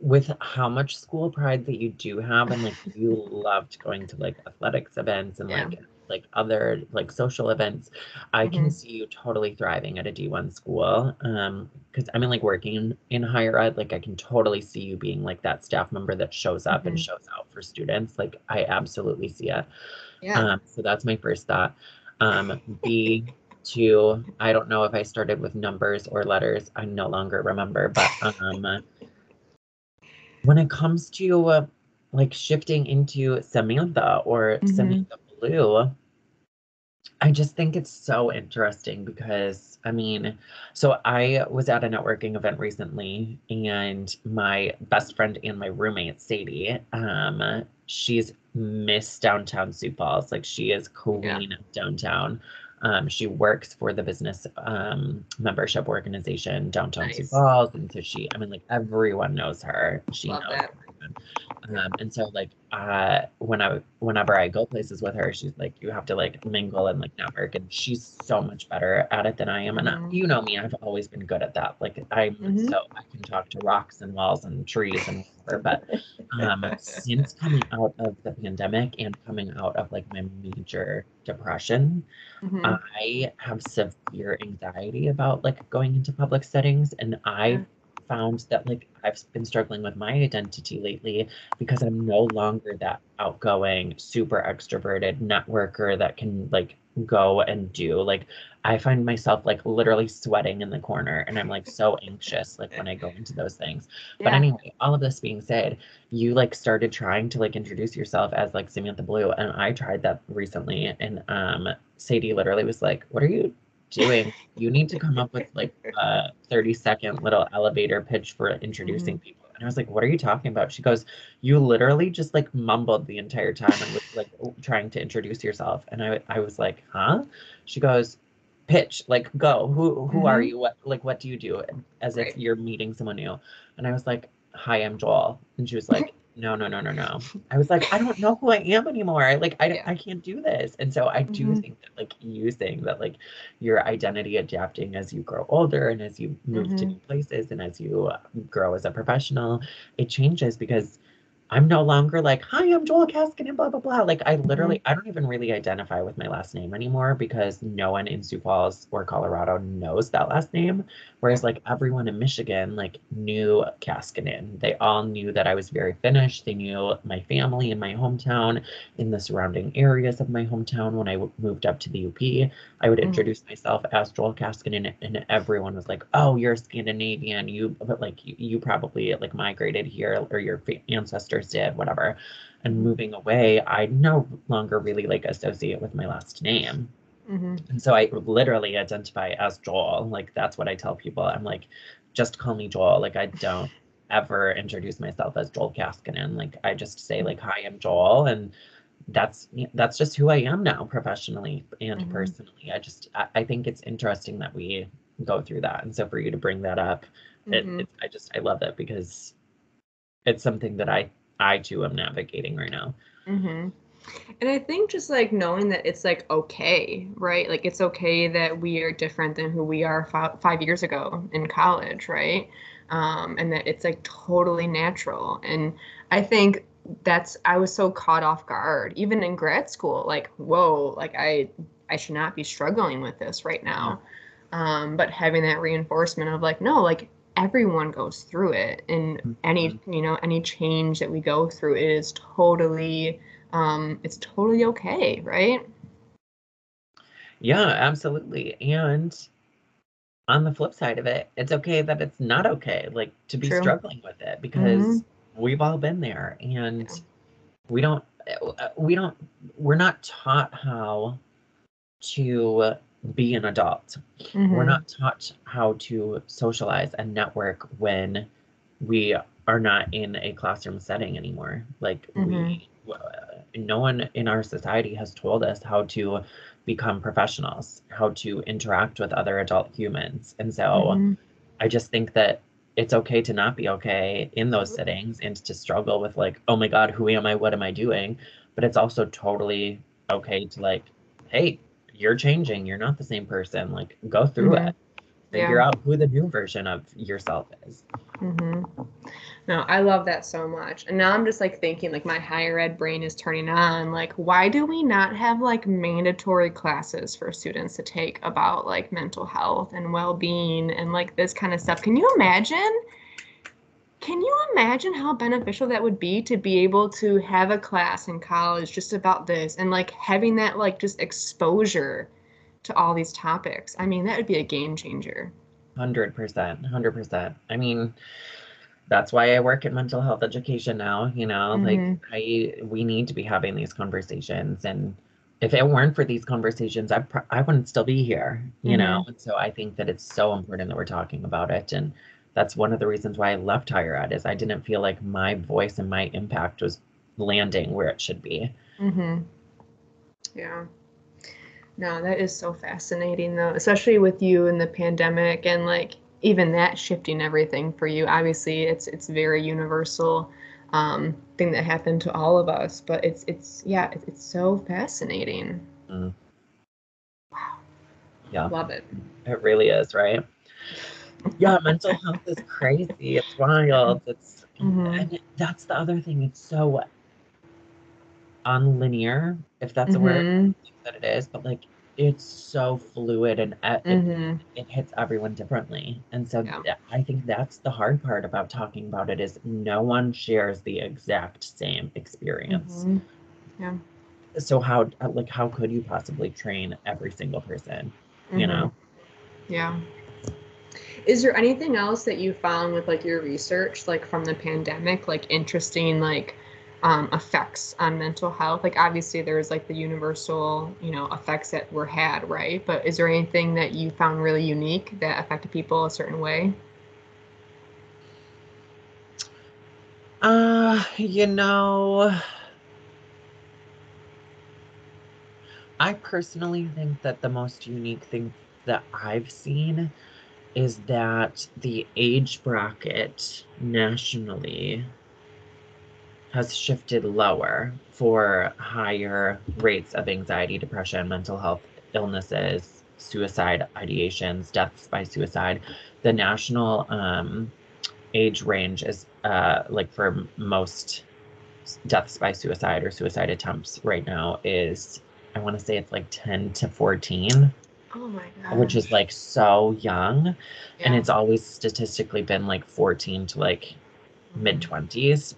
[0.00, 4.16] with how much school pride that you do have and like you loved going to
[4.16, 5.50] like athletics events and Yeah.
[5.50, 7.90] like like other like social events,
[8.32, 8.70] I can Mhm.
[8.70, 11.14] see you totally thriving at a D1 school.
[11.22, 14.96] Um because I mean like working in higher ed, like I can totally see you
[14.96, 16.98] being like that staff member that shows up and Mhm.
[16.98, 18.18] shows out for students.
[18.18, 19.66] Like I absolutely see it.
[20.20, 21.76] yeah Um, so that's my first thought.
[22.20, 23.26] Um, B,
[23.64, 26.70] two, I don't know if I started with numbers or letters.
[26.76, 27.88] I no longer remember.
[27.88, 28.82] But um,
[30.48, 31.66] when it comes to uh,
[32.12, 34.74] like shifting into Samantha or Mhm.
[34.74, 35.90] Samantha Blue,
[37.20, 40.38] I just think it's so interesting because I mean,
[40.72, 46.18] so I was at a networking event recently, and my best friend and my roommate
[46.18, 52.40] Sadie, um, she's Miss Downtown Sioux Falls, like she is queen of downtown.
[52.82, 58.28] Um, she works for the business um, membership organization Downtown Sioux Falls, and so she,
[58.34, 60.02] I mean, like everyone knows her.
[60.12, 60.74] She Love knows that.
[61.68, 65.74] Um, and so like uh when I whenever I go places with her, she's like,
[65.80, 69.36] you have to like mingle and like network, and she's so much better at it
[69.36, 69.78] than I am.
[69.78, 70.12] And I- Mhm.
[70.12, 71.76] you know me, I've always been good at that.
[71.80, 72.68] Like I'm Mhm.
[72.68, 75.62] so I can talk to rocks and walls and trees and whatever.
[75.62, 75.84] But
[76.40, 82.04] um, since coming out of the pandemic and coming out of like my major depression,
[82.42, 82.78] Mhm.
[82.94, 87.66] I have severe anxiety about like going into public settings, and I've
[88.08, 93.00] found that like I've been struggling with my identity lately because I'm no longer that
[93.18, 98.26] outgoing, super extroverted networker that can like go and do like
[98.64, 102.76] I find myself like literally sweating in the corner and I'm like so anxious like
[102.76, 103.88] when I go into those things.
[104.18, 105.78] But anyway, all of this being said,
[106.10, 110.02] you like started trying to like introduce yourself as like Samantha Blue and I tried
[110.02, 111.68] that recently and um
[111.98, 113.54] Sadie literally was like, "What are you
[113.90, 114.32] doing?
[114.56, 119.18] You need to come up with like a 30 second little elevator pitch for introducing
[119.18, 121.04] people." And I was like, "What are you talking about?" She goes,
[121.40, 124.28] "You literally just like mumbled the entire time and was like
[124.62, 127.24] trying to introduce yourself." And I I was like, "Huh?"
[127.64, 128.18] She goes,
[128.66, 129.68] "Pitch, like go.
[129.68, 130.48] Who who are Mhm.
[130.48, 130.58] you?
[130.58, 131.62] What like what do you do?"
[132.00, 133.38] As if you're meeting someone new.
[133.76, 136.92] And I was like, "Hi, I'm Joel." And she was like, "No, no, no, no,
[136.92, 137.20] no."
[137.50, 139.36] I was like, "I don't know who I am anymore.
[139.38, 139.84] Like I Yeah.
[139.86, 141.56] I can't do this." And so I do Mhm.
[141.56, 143.16] think that like you saying that like
[143.60, 146.92] your identity adapting as you grow older and as you move to Mhm.
[146.92, 148.18] new places and as you uh,
[148.50, 149.60] grow as a professional,
[149.98, 150.98] it changes because
[151.50, 154.02] I'm no longer like, hi, I'm Joel Kaskin and blah, blah, blah.
[154.02, 154.46] Like, I mm-hmm.
[154.46, 158.22] literally, I don't even really identify with my last name anymore because no one in
[158.22, 160.84] Sioux Falls or Colorado knows that last name.
[161.20, 164.60] Whereas, like, everyone in Michigan, like, knew Kaskinen.
[164.60, 166.42] They all knew that I was very Finnish.
[166.42, 168.62] They knew my family in my hometown,
[168.98, 170.92] in the surrounding areas of my hometown.
[170.92, 172.50] When I w- moved up to the UP,
[172.80, 173.02] I would Mhm.
[173.02, 177.48] introduce myself as Joel Kaskinen, and everyone was like, oh, you're Scandinavian.
[177.48, 182.16] You, but like, you, you probably like migrated here or your ancestors did, whatever.
[182.64, 186.88] And moving away, I no longer really like associate with my last name.
[187.30, 187.68] Mhm.
[187.70, 190.08] And so I literally identify as Joel.
[190.08, 191.22] Like that's what I tell people.
[191.24, 191.64] I'm like,
[192.12, 193.00] just call me Joel.
[193.00, 193.70] Like I don't
[194.10, 196.36] ever introduce myself as Joel Kaskinen.
[196.36, 198.52] Like I just say like, hi, I'm Joel, and
[199.08, 202.10] that's that's just who I am now, professionally and Mhm.
[202.10, 202.70] personally.
[202.74, 204.86] I just I, I think it's interesting that we
[205.24, 207.06] go through that, and so for you to bring that up,
[207.50, 207.80] it, Mhm.
[207.80, 209.34] it I just I love it because
[210.26, 212.94] it's something that I I too am navigating right now.
[213.26, 213.68] hmm
[214.40, 217.48] And I think just like knowing that it's like okay, right?
[217.48, 221.28] Like it's okay that we are different than who we are fi- five years ago
[221.32, 222.48] in college, right?
[222.90, 225.40] Um, and that it's like totally natural.
[225.44, 225.74] And
[226.10, 226.64] I think
[227.04, 230.04] that's I was so caught off guard, even in grad school.
[230.06, 231.50] Like, whoa, like I
[231.90, 234.00] I should not be struggling with this right now.
[234.52, 239.78] Um, but having that reinforcement of like, no, like everyone goes through it, and any
[239.86, 243.20] you know any change that we go through, is totally
[243.52, 245.60] um, it's totally okay, right?
[247.40, 248.56] Yeah, absolutely.
[248.60, 249.16] And
[250.26, 253.48] on the flip side of it, it's okay that it's not okay, like to be
[253.48, 253.60] True.
[253.60, 255.04] struggling with it because
[255.38, 256.88] we've all been there and
[257.68, 258.04] we don't
[258.42, 259.16] uh, we don't
[259.56, 261.18] we're not taught how
[262.00, 262.74] to
[263.14, 263.96] be an adult.
[264.20, 264.54] Mm-hmm.
[264.54, 268.26] We're not taught how to socialize and network when
[268.80, 269.16] we
[269.46, 271.64] are not in a classroom setting anymore.
[271.80, 272.98] Like we, uh,
[273.56, 276.20] no one in our society has told us how to
[276.66, 280.34] become professionals, how to interact with other adult humans.
[280.38, 281.16] And so Mhm.
[281.60, 282.40] I just think that
[282.78, 286.54] it's okay to not be okay in those settings and to struggle with like, oh
[286.54, 287.34] my God, who am I?
[287.34, 288.16] What am I doing?
[288.54, 290.84] But it's also totally okay to like,
[291.26, 291.58] hey,
[291.92, 292.66] you're changing.
[292.66, 293.72] You're not the same person.
[293.72, 294.68] Like, go through Mhm.
[294.68, 294.76] it.
[295.32, 295.66] Figure Yeah.
[295.66, 297.82] out who the new version of yourself is.
[298.18, 298.62] Hmm
[299.46, 300.86] No, I love that so much.
[300.86, 303.92] And now I'm just like thinking, like, my higher ed brain is turning on.
[303.92, 308.92] Like, why do we not have like mandatory classes for students to take about like
[308.92, 311.80] mental health and well being and like this kind of stuff?
[311.80, 312.82] Can you imagine?
[314.00, 318.08] Can you imagine how beneficial that would be to be able to have a class
[318.08, 322.08] in college just about this and like having that like just exposure
[322.62, 323.74] to all these topics?
[323.78, 325.32] I mean, that would be a game changer.
[325.78, 327.36] Hundred percent, hundred percent.
[327.48, 327.94] I mean,
[328.88, 331.12] that's why I work in mental health education now.
[331.14, 331.64] You know, Mhm.
[331.64, 334.96] like I, we need to be having these conversations, and
[335.40, 338.42] if it weren't for these conversations, I, pr- I wouldn't still be here.
[338.62, 341.72] You know, and so I think that it's so important that we're talking about it,
[341.72, 341.92] and
[342.34, 345.00] that's one of the reasons why I left higher ed is I didn't feel like
[345.02, 346.80] my voice and my impact was
[347.18, 348.52] landing where it should be.
[348.80, 349.22] Mm-hmm.
[350.34, 350.64] Yeah.
[351.78, 356.50] No, that is so fascinating though, especially with you and the pandemic and like even
[356.52, 358.04] that shifting everything for you.
[358.06, 360.28] Obviously, it's it's very universal
[360.72, 364.58] um, thing that happened to all of us, but it's it's yeah, it's, it's so
[364.58, 365.64] fascinating.
[365.88, 366.12] Mm.
[367.32, 367.58] Wow,
[368.32, 368.84] Yeah, love it.
[369.26, 370.26] it really is, right?
[371.38, 373.18] Yeah, mental health is crazy.
[373.18, 374.02] It's wild.
[374.06, 375.00] It's Mhm.
[375.00, 376.24] and that's the other thing.
[376.24, 376.82] It's so
[378.48, 381.62] unlinear, if that's a word Mhm, that it is, but like
[381.96, 386.04] it's so fluid and it, mhm, it hits everyone differently.
[386.12, 386.62] And so Yeah.
[386.64, 390.62] th- I think that's the hard part about talking about it is no one shares
[390.62, 392.86] the exact same experience.
[392.86, 393.00] mhm.
[393.58, 393.74] Yeah.
[394.38, 397.94] So how like how could you possibly train every single person?
[398.34, 398.48] You mhm.
[398.48, 398.74] know?
[399.48, 399.76] Yeah.
[401.06, 405.08] Is there anything else that you found with like your research, like from the pandemic,
[405.08, 406.34] like interesting like
[406.82, 408.62] um, effects on mental health?
[408.64, 412.64] Like obviously there's like the universal, you know, effects that were had, right?
[412.66, 416.52] But is there anything that you found really unique that affected people a certain way?
[420.20, 422.12] Uh, you know,
[425.80, 429.92] I personally think that the most unique thing that I've seen
[430.54, 434.84] is that the age bracket nationally
[436.32, 441.62] has shifted lower for higher rates of anxiety, depression, mental health
[441.94, 445.60] illnesses, suicide ideations, deaths by suicide.
[446.02, 447.50] The national um,
[448.14, 451.04] age range is uh, like for most
[451.86, 455.00] deaths by suicide or suicide attempts right now is
[455.34, 457.52] I want to say it's like 10 to 14,
[457.94, 458.58] Oh my god.
[458.58, 460.34] which is like so young.
[460.84, 463.74] And it's always statistically been like 14 to like
[464.34, 465.34] mid 20s.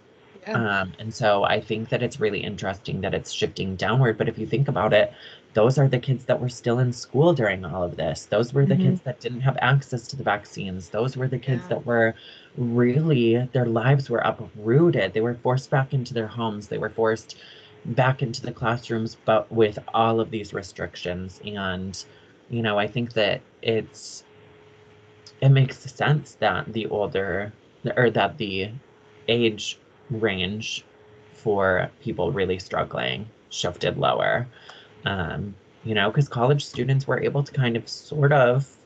[0.47, 0.81] Yeah.
[0.83, 4.19] Um, and so I think that it's really interesting that it's shifting downward.
[4.19, 5.13] But if you think about it,
[5.53, 8.27] those are the kids that were still in school during all of this.
[8.27, 8.83] Those were the Mhm.
[8.83, 10.91] kids that didn't have access to the vaccines.
[10.91, 11.77] Those were the kids Yeah.
[11.77, 12.15] that were
[12.57, 15.13] really, their lives were uprooted.
[15.13, 16.69] They were forced back into their homes.
[16.69, 17.37] They were forced
[17.85, 21.41] back into the classrooms, but with all of these restrictions.
[21.45, 22.03] And,
[22.49, 24.25] you know, I think that it's,
[25.41, 27.55] it makes sense that the older,
[27.97, 28.71] or that the
[29.29, 29.80] age
[30.11, 30.89] range
[31.33, 34.51] for people really struggling shifted lower.
[35.05, 38.79] Um, you know, because college students were able to kind of sort of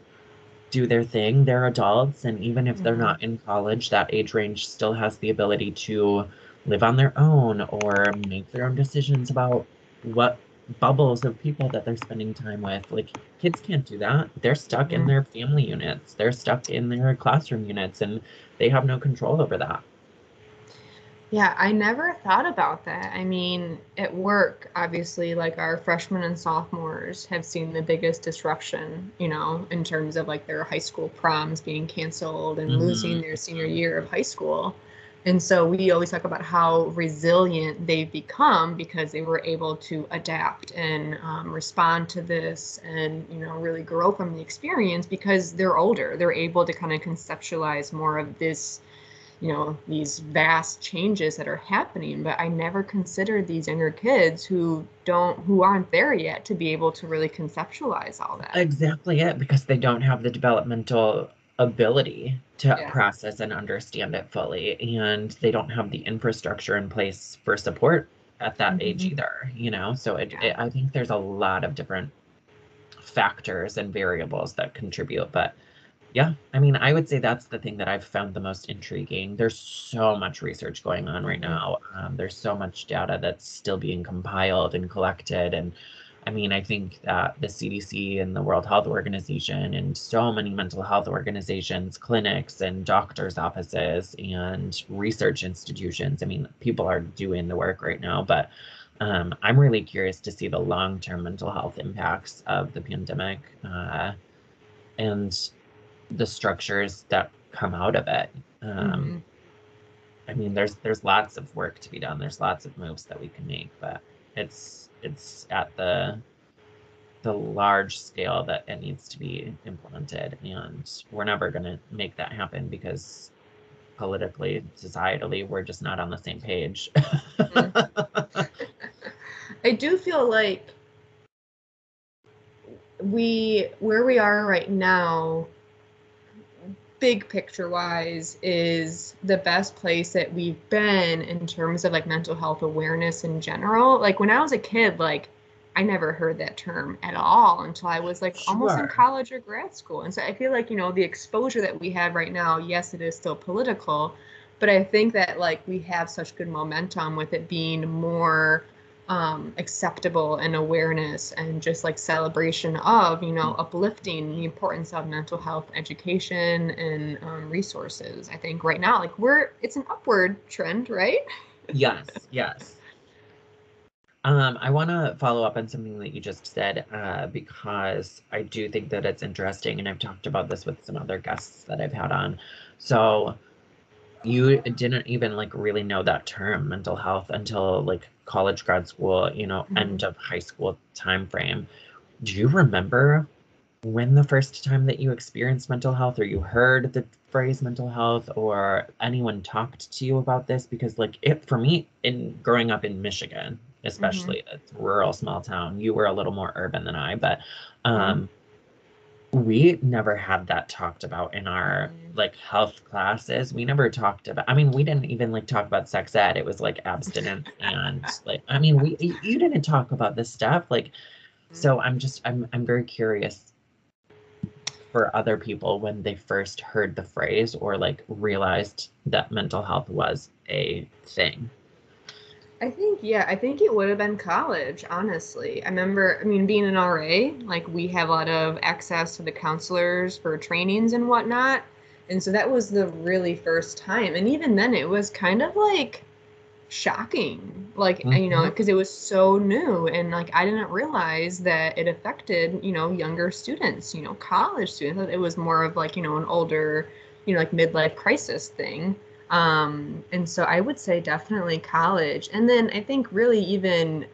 [0.70, 1.44] do their thing.
[1.44, 2.98] They're adults, and even if they're Mhm.
[2.98, 6.28] not in college, that age range still has the ability to
[6.66, 9.68] live on their own or make their own decisions about
[10.02, 10.42] what
[10.80, 12.90] bubbles of people that they're spending time with.
[12.90, 14.30] Like kids can't do that.
[14.40, 16.14] They're stuck in their family units.
[16.14, 18.22] They're stuck in their classroom units and
[18.58, 19.84] they have no control over that.
[21.34, 23.12] Yeah, I never thought about that.
[23.12, 29.10] I mean, at work, obviously, like our freshmen and sophomores have seen the biggest disruption,
[29.18, 33.22] you know, in terms of like their high school proms being canceled and losing Mhm.
[33.22, 34.76] their senior year of high school.
[35.26, 40.06] And so we always talk about how resilient they've become because they were able to
[40.12, 45.52] adapt and um, respond to this and, you know, really grow from the experience because
[45.54, 46.16] they're older.
[46.16, 48.80] They're able to kind of conceptualize more of this
[49.44, 54.42] you know these vast changes that are happening but i never considered these younger kids
[54.42, 59.20] who don't who aren't there yet to be able to really conceptualize all that exactly
[59.20, 61.28] it because they don't have the developmental
[61.58, 62.90] ability to yeah.
[62.90, 68.08] process and understand it fully and they don't have the infrastructure in place for support
[68.40, 68.82] at that mm-hmm.
[68.82, 70.42] age either you know so it, yeah.
[70.42, 72.10] it, i think there's a lot of different
[73.02, 75.54] factors and variables that contribute but
[76.14, 79.36] yeah, I mean, I would say that's the thing that I've found the most intriguing.
[79.36, 81.78] There's so much research going on right now.
[81.92, 85.54] Um, there's so much data that's still being compiled and collected.
[85.54, 85.74] And
[86.24, 90.50] I mean, I think that the CDC and the World Health Organization and so many
[90.54, 97.48] mental health organizations, clinics, and doctors' offices and research institutions, I mean, people are doing
[97.48, 98.22] the work right now.
[98.22, 98.50] But
[99.00, 103.40] um, I'm really curious to see the long term mental health impacts of the pandemic.
[103.64, 104.12] Uh,
[104.98, 105.50] and
[106.16, 108.30] the structures that come out of it.
[108.62, 109.18] Um, mm-hmm.
[110.28, 112.18] I mean, there's there's lots of work to be done.
[112.18, 114.00] There's lots of moves that we can make, but
[114.36, 116.18] it's it's at the
[117.22, 122.16] the large scale that it needs to be implemented, and we're never going to make
[122.16, 123.30] that happen because
[123.96, 126.90] politically, societally, we're just not on the same page.
[126.94, 128.40] mm-hmm.
[129.64, 130.66] I do feel like
[133.00, 135.46] we where we are right now
[137.04, 142.34] big picture wise is the best place that we've been in terms of like mental
[142.34, 145.28] health awareness in general like when i was a kid like
[145.76, 148.54] i never heard that term at all until i was like sure.
[148.54, 151.60] almost in college or grad school and so i feel like you know the exposure
[151.60, 154.14] that we have right now yes it is still political
[154.58, 158.64] but i think that like we have such good momentum with it being more
[159.08, 165.06] um, acceptable and awareness and just like celebration of you know uplifting the importance of
[165.06, 168.30] mental health education and um, resources.
[168.32, 171.20] I think right now like we're it's an upward trend right?
[171.72, 172.76] Yes yes.
[174.24, 178.42] Um, I want to follow up on something that you just said uh, because I
[178.42, 181.78] do think that it's interesting, and I've talked about this with some other guests that
[181.80, 182.38] I've had on.
[182.78, 183.36] So,
[184.22, 189.30] you didn't even like really know that term mental health until like college grad school
[189.32, 189.78] you know mm-hmm.
[189.78, 191.66] end of high school time frame
[192.22, 193.26] do you remember
[193.82, 197.88] when the first time that you experienced mental health or you heard the phrase mental
[197.88, 202.70] health or anyone talked to you about this because like it for me in growing
[202.70, 204.76] up in michigan especially mm-hmm.
[204.76, 207.38] a rural small town you were a little more urban than i but
[207.84, 207.92] mm-hmm.
[207.92, 208.24] um mm-hmm
[209.34, 212.03] we never had that talked about in our mm.
[212.14, 213.52] Like health classes.
[213.52, 216.36] We never talked about I mean, we didn't even like talk about sex ed.
[216.36, 220.64] It was like abstinence and like I mean, we you didn't talk about this stuff.
[220.70, 220.90] Like
[221.52, 221.82] so mm.
[221.84, 223.52] I'm just I'm I'm very curious
[224.92, 229.88] for other people when they first heard the phrase or like realized that mental health
[229.88, 231.50] was a thing.
[232.62, 235.62] I think, yeah, I think it would have been college, honestly.
[235.64, 239.22] I remember, I mean, being an RA, like we have a lot of access to
[239.22, 241.62] the counselors for trainings and whatnot.
[242.08, 244.14] And so that was the really first time.
[244.14, 246.02] And even then, it was kind of like
[246.68, 248.12] shocking, like, mm-hmm.
[248.12, 248.74] you know, because mm-hmm.
[248.74, 249.86] it was so new.
[249.88, 254.70] And like, I didn't realize that it affected, you know, younger students, you know, college
[254.70, 255.10] students.
[255.12, 256.88] It was more of like, you know, an older,
[257.26, 258.96] you know, like midlife crisis thing.
[259.30, 262.28] Um, and so I would say definitely college.
[262.32, 264.06] And then I think really even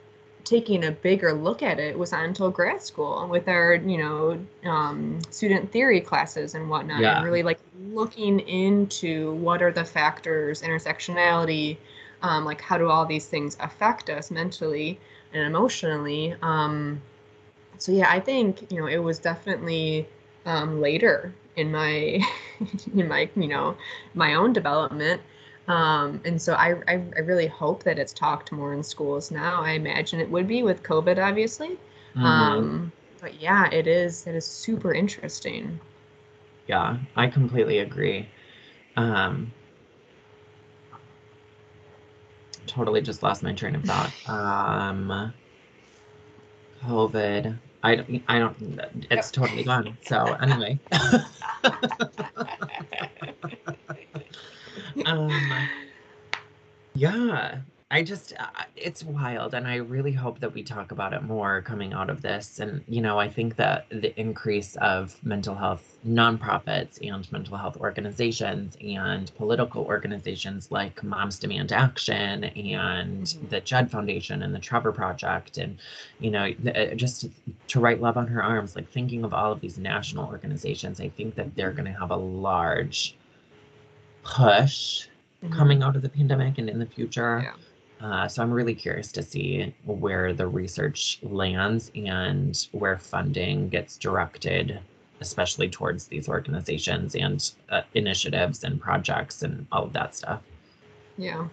[0.45, 5.19] taking a bigger look at it was until grad school with our, you know, um,
[5.31, 7.01] student theory classes and whatnot.
[7.01, 7.17] Yeah.
[7.17, 7.59] And really like
[7.91, 11.77] looking into what are the factors, intersectionality,
[12.23, 14.99] um, like how do all these things affect us mentally
[15.33, 16.35] and emotionally.
[16.43, 17.01] Um,
[17.79, 20.07] so yeah, I think, you know, it was definitely
[20.47, 22.21] um, later in my
[22.95, 23.77] in my you know
[24.15, 25.21] my own development
[25.71, 29.63] um, and so I, I, I really hope that it's talked more in schools now
[29.63, 31.71] i imagine it would be with covid obviously
[32.15, 32.25] mm-hmm.
[32.25, 35.79] um, but yeah it is it is super interesting
[36.67, 38.29] yeah i completely agree
[38.97, 39.53] um,
[42.67, 45.33] totally just lost my train of thought um,
[46.83, 49.97] covid I don't, I don't, it's totally gone.
[50.03, 50.79] So anyway.
[55.07, 55.31] um,
[56.95, 57.59] yeah,
[57.93, 59.53] I just, uh, it's wild.
[59.55, 62.61] And I really hope that we talk about it more coming out of this.
[62.61, 67.77] And, you know, I think that the increase of mental health nonprofits and mental health
[67.79, 73.49] organizations and political organizations like Moms Demand Action and mm-hmm.
[73.49, 75.77] the Jed Foundation and the Trevor Project, and,
[76.21, 77.27] you know, uh, just
[77.67, 81.09] to write Love on Her Arms, like thinking of all of these national organizations, I
[81.09, 83.17] think that they're going to have a large
[84.23, 85.07] push
[85.43, 85.53] Mhm.
[85.53, 87.41] coming out of the pandemic and in the future.
[87.43, 88.07] Yeah.
[88.07, 93.99] Uh, so I'm really curious to see where the research lands and where funding gets
[93.99, 94.81] directed,
[95.21, 100.41] especially towards these organizations and uh, initiatives and projects and all of that stuff.
[101.19, 101.47] Yeah.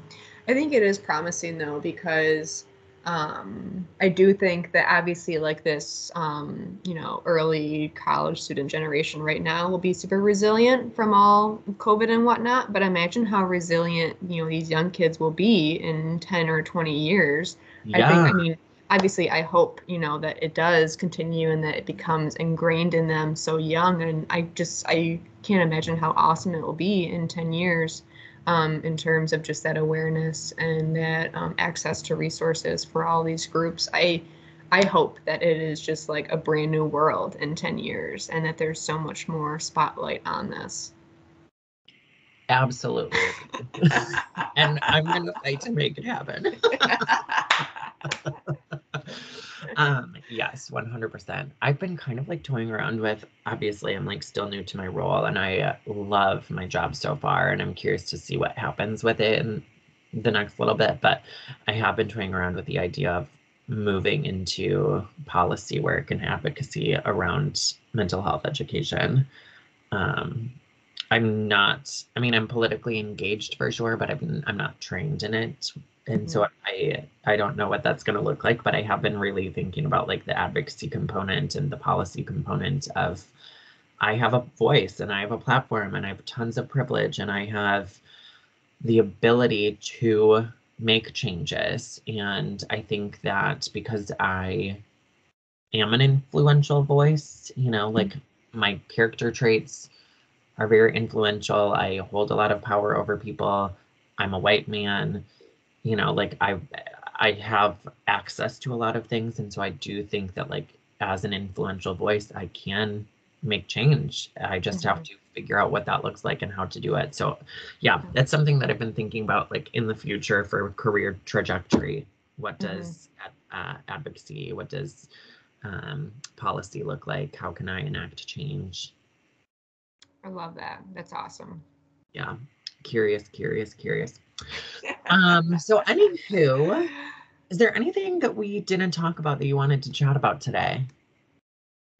[0.47, 2.65] I think it is promising though because
[3.07, 9.23] um, I do think that obviously like this um, you know early college student generation
[9.23, 12.73] right now will be super resilient from all COVID and whatnot.
[12.73, 16.99] But imagine how resilient you know these young kids will be in ten or twenty
[16.99, 17.55] years.
[17.93, 18.57] I think I mean
[18.89, 23.07] obviously I hope you know that it does continue and that it becomes ingrained in
[23.07, 24.03] them so young.
[24.03, 28.03] And I just I can't imagine how awesome it will be in ten years
[28.47, 33.23] um, in terms of just that awareness and that um, access to resources for all
[33.23, 33.87] these groups.
[33.93, 34.23] I
[34.71, 38.43] I hope that it is just like a brand new world in 10 years and
[38.45, 40.91] that there's so much more spotlight on this.
[42.49, 43.17] Absolutely.
[44.57, 46.57] and I'm going to fight to make it happen.
[49.77, 54.47] um yes 100% i've been kind of like toying around with obviously i'm like still
[54.47, 58.09] new to my role and i uh, love my job so far and i'm curious
[58.09, 59.63] to see what happens with it in
[60.13, 61.21] the next little bit but
[61.67, 63.27] i have been toying around with the idea of
[63.67, 69.27] moving into policy work and advocacy around mental health education.
[69.91, 70.51] Um
[71.11, 75.33] i'm not i mean i'm politically engaged for sure but i'm, I'm not trained in
[75.33, 75.71] it
[76.07, 76.99] and so mm-hmm.
[77.25, 79.49] i i don't know what that's going to look like but i have been really
[79.49, 83.23] thinking about like the advocacy component and the policy component of
[83.99, 87.19] i have a voice and i have a platform and i have tons of privilege
[87.19, 87.97] and i have
[88.81, 90.47] the ability to
[90.79, 91.99] make changes.
[92.07, 94.77] And i think that because i
[95.73, 98.59] am an influential voice you know like mm-hmm.
[98.59, 99.89] my character traits
[100.57, 101.73] are very influential.
[101.73, 103.71] I hold a lot of power over people.
[104.17, 105.23] I'm a white man
[105.87, 106.59] you know like i
[107.17, 107.75] i have
[108.07, 111.33] access to a lot of things and so i do think that like as an
[111.33, 113.05] influential voice i can
[113.43, 115.03] make change i just have Mhm.
[115.03, 117.37] to figure out what that looks like and how to do it so
[117.81, 122.05] yeah that's something that i've been thinking about like in the future for career trajectory
[122.37, 122.59] what Mhm.
[122.59, 123.09] does
[123.51, 125.07] uh, advocacy what does
[125.63, 128.93] um, policy look like how can i enact change
[130.23, 130.83] I love that.
[130.93, 131.63] That's awesome.
[132.13, 132.35] yeah
[132.83, 134.19] curious curious curious
[135.09, 136.89] um so anywho
[137.49, 140.85] Is there anything that we didn't talk about that you wanted to chat about today?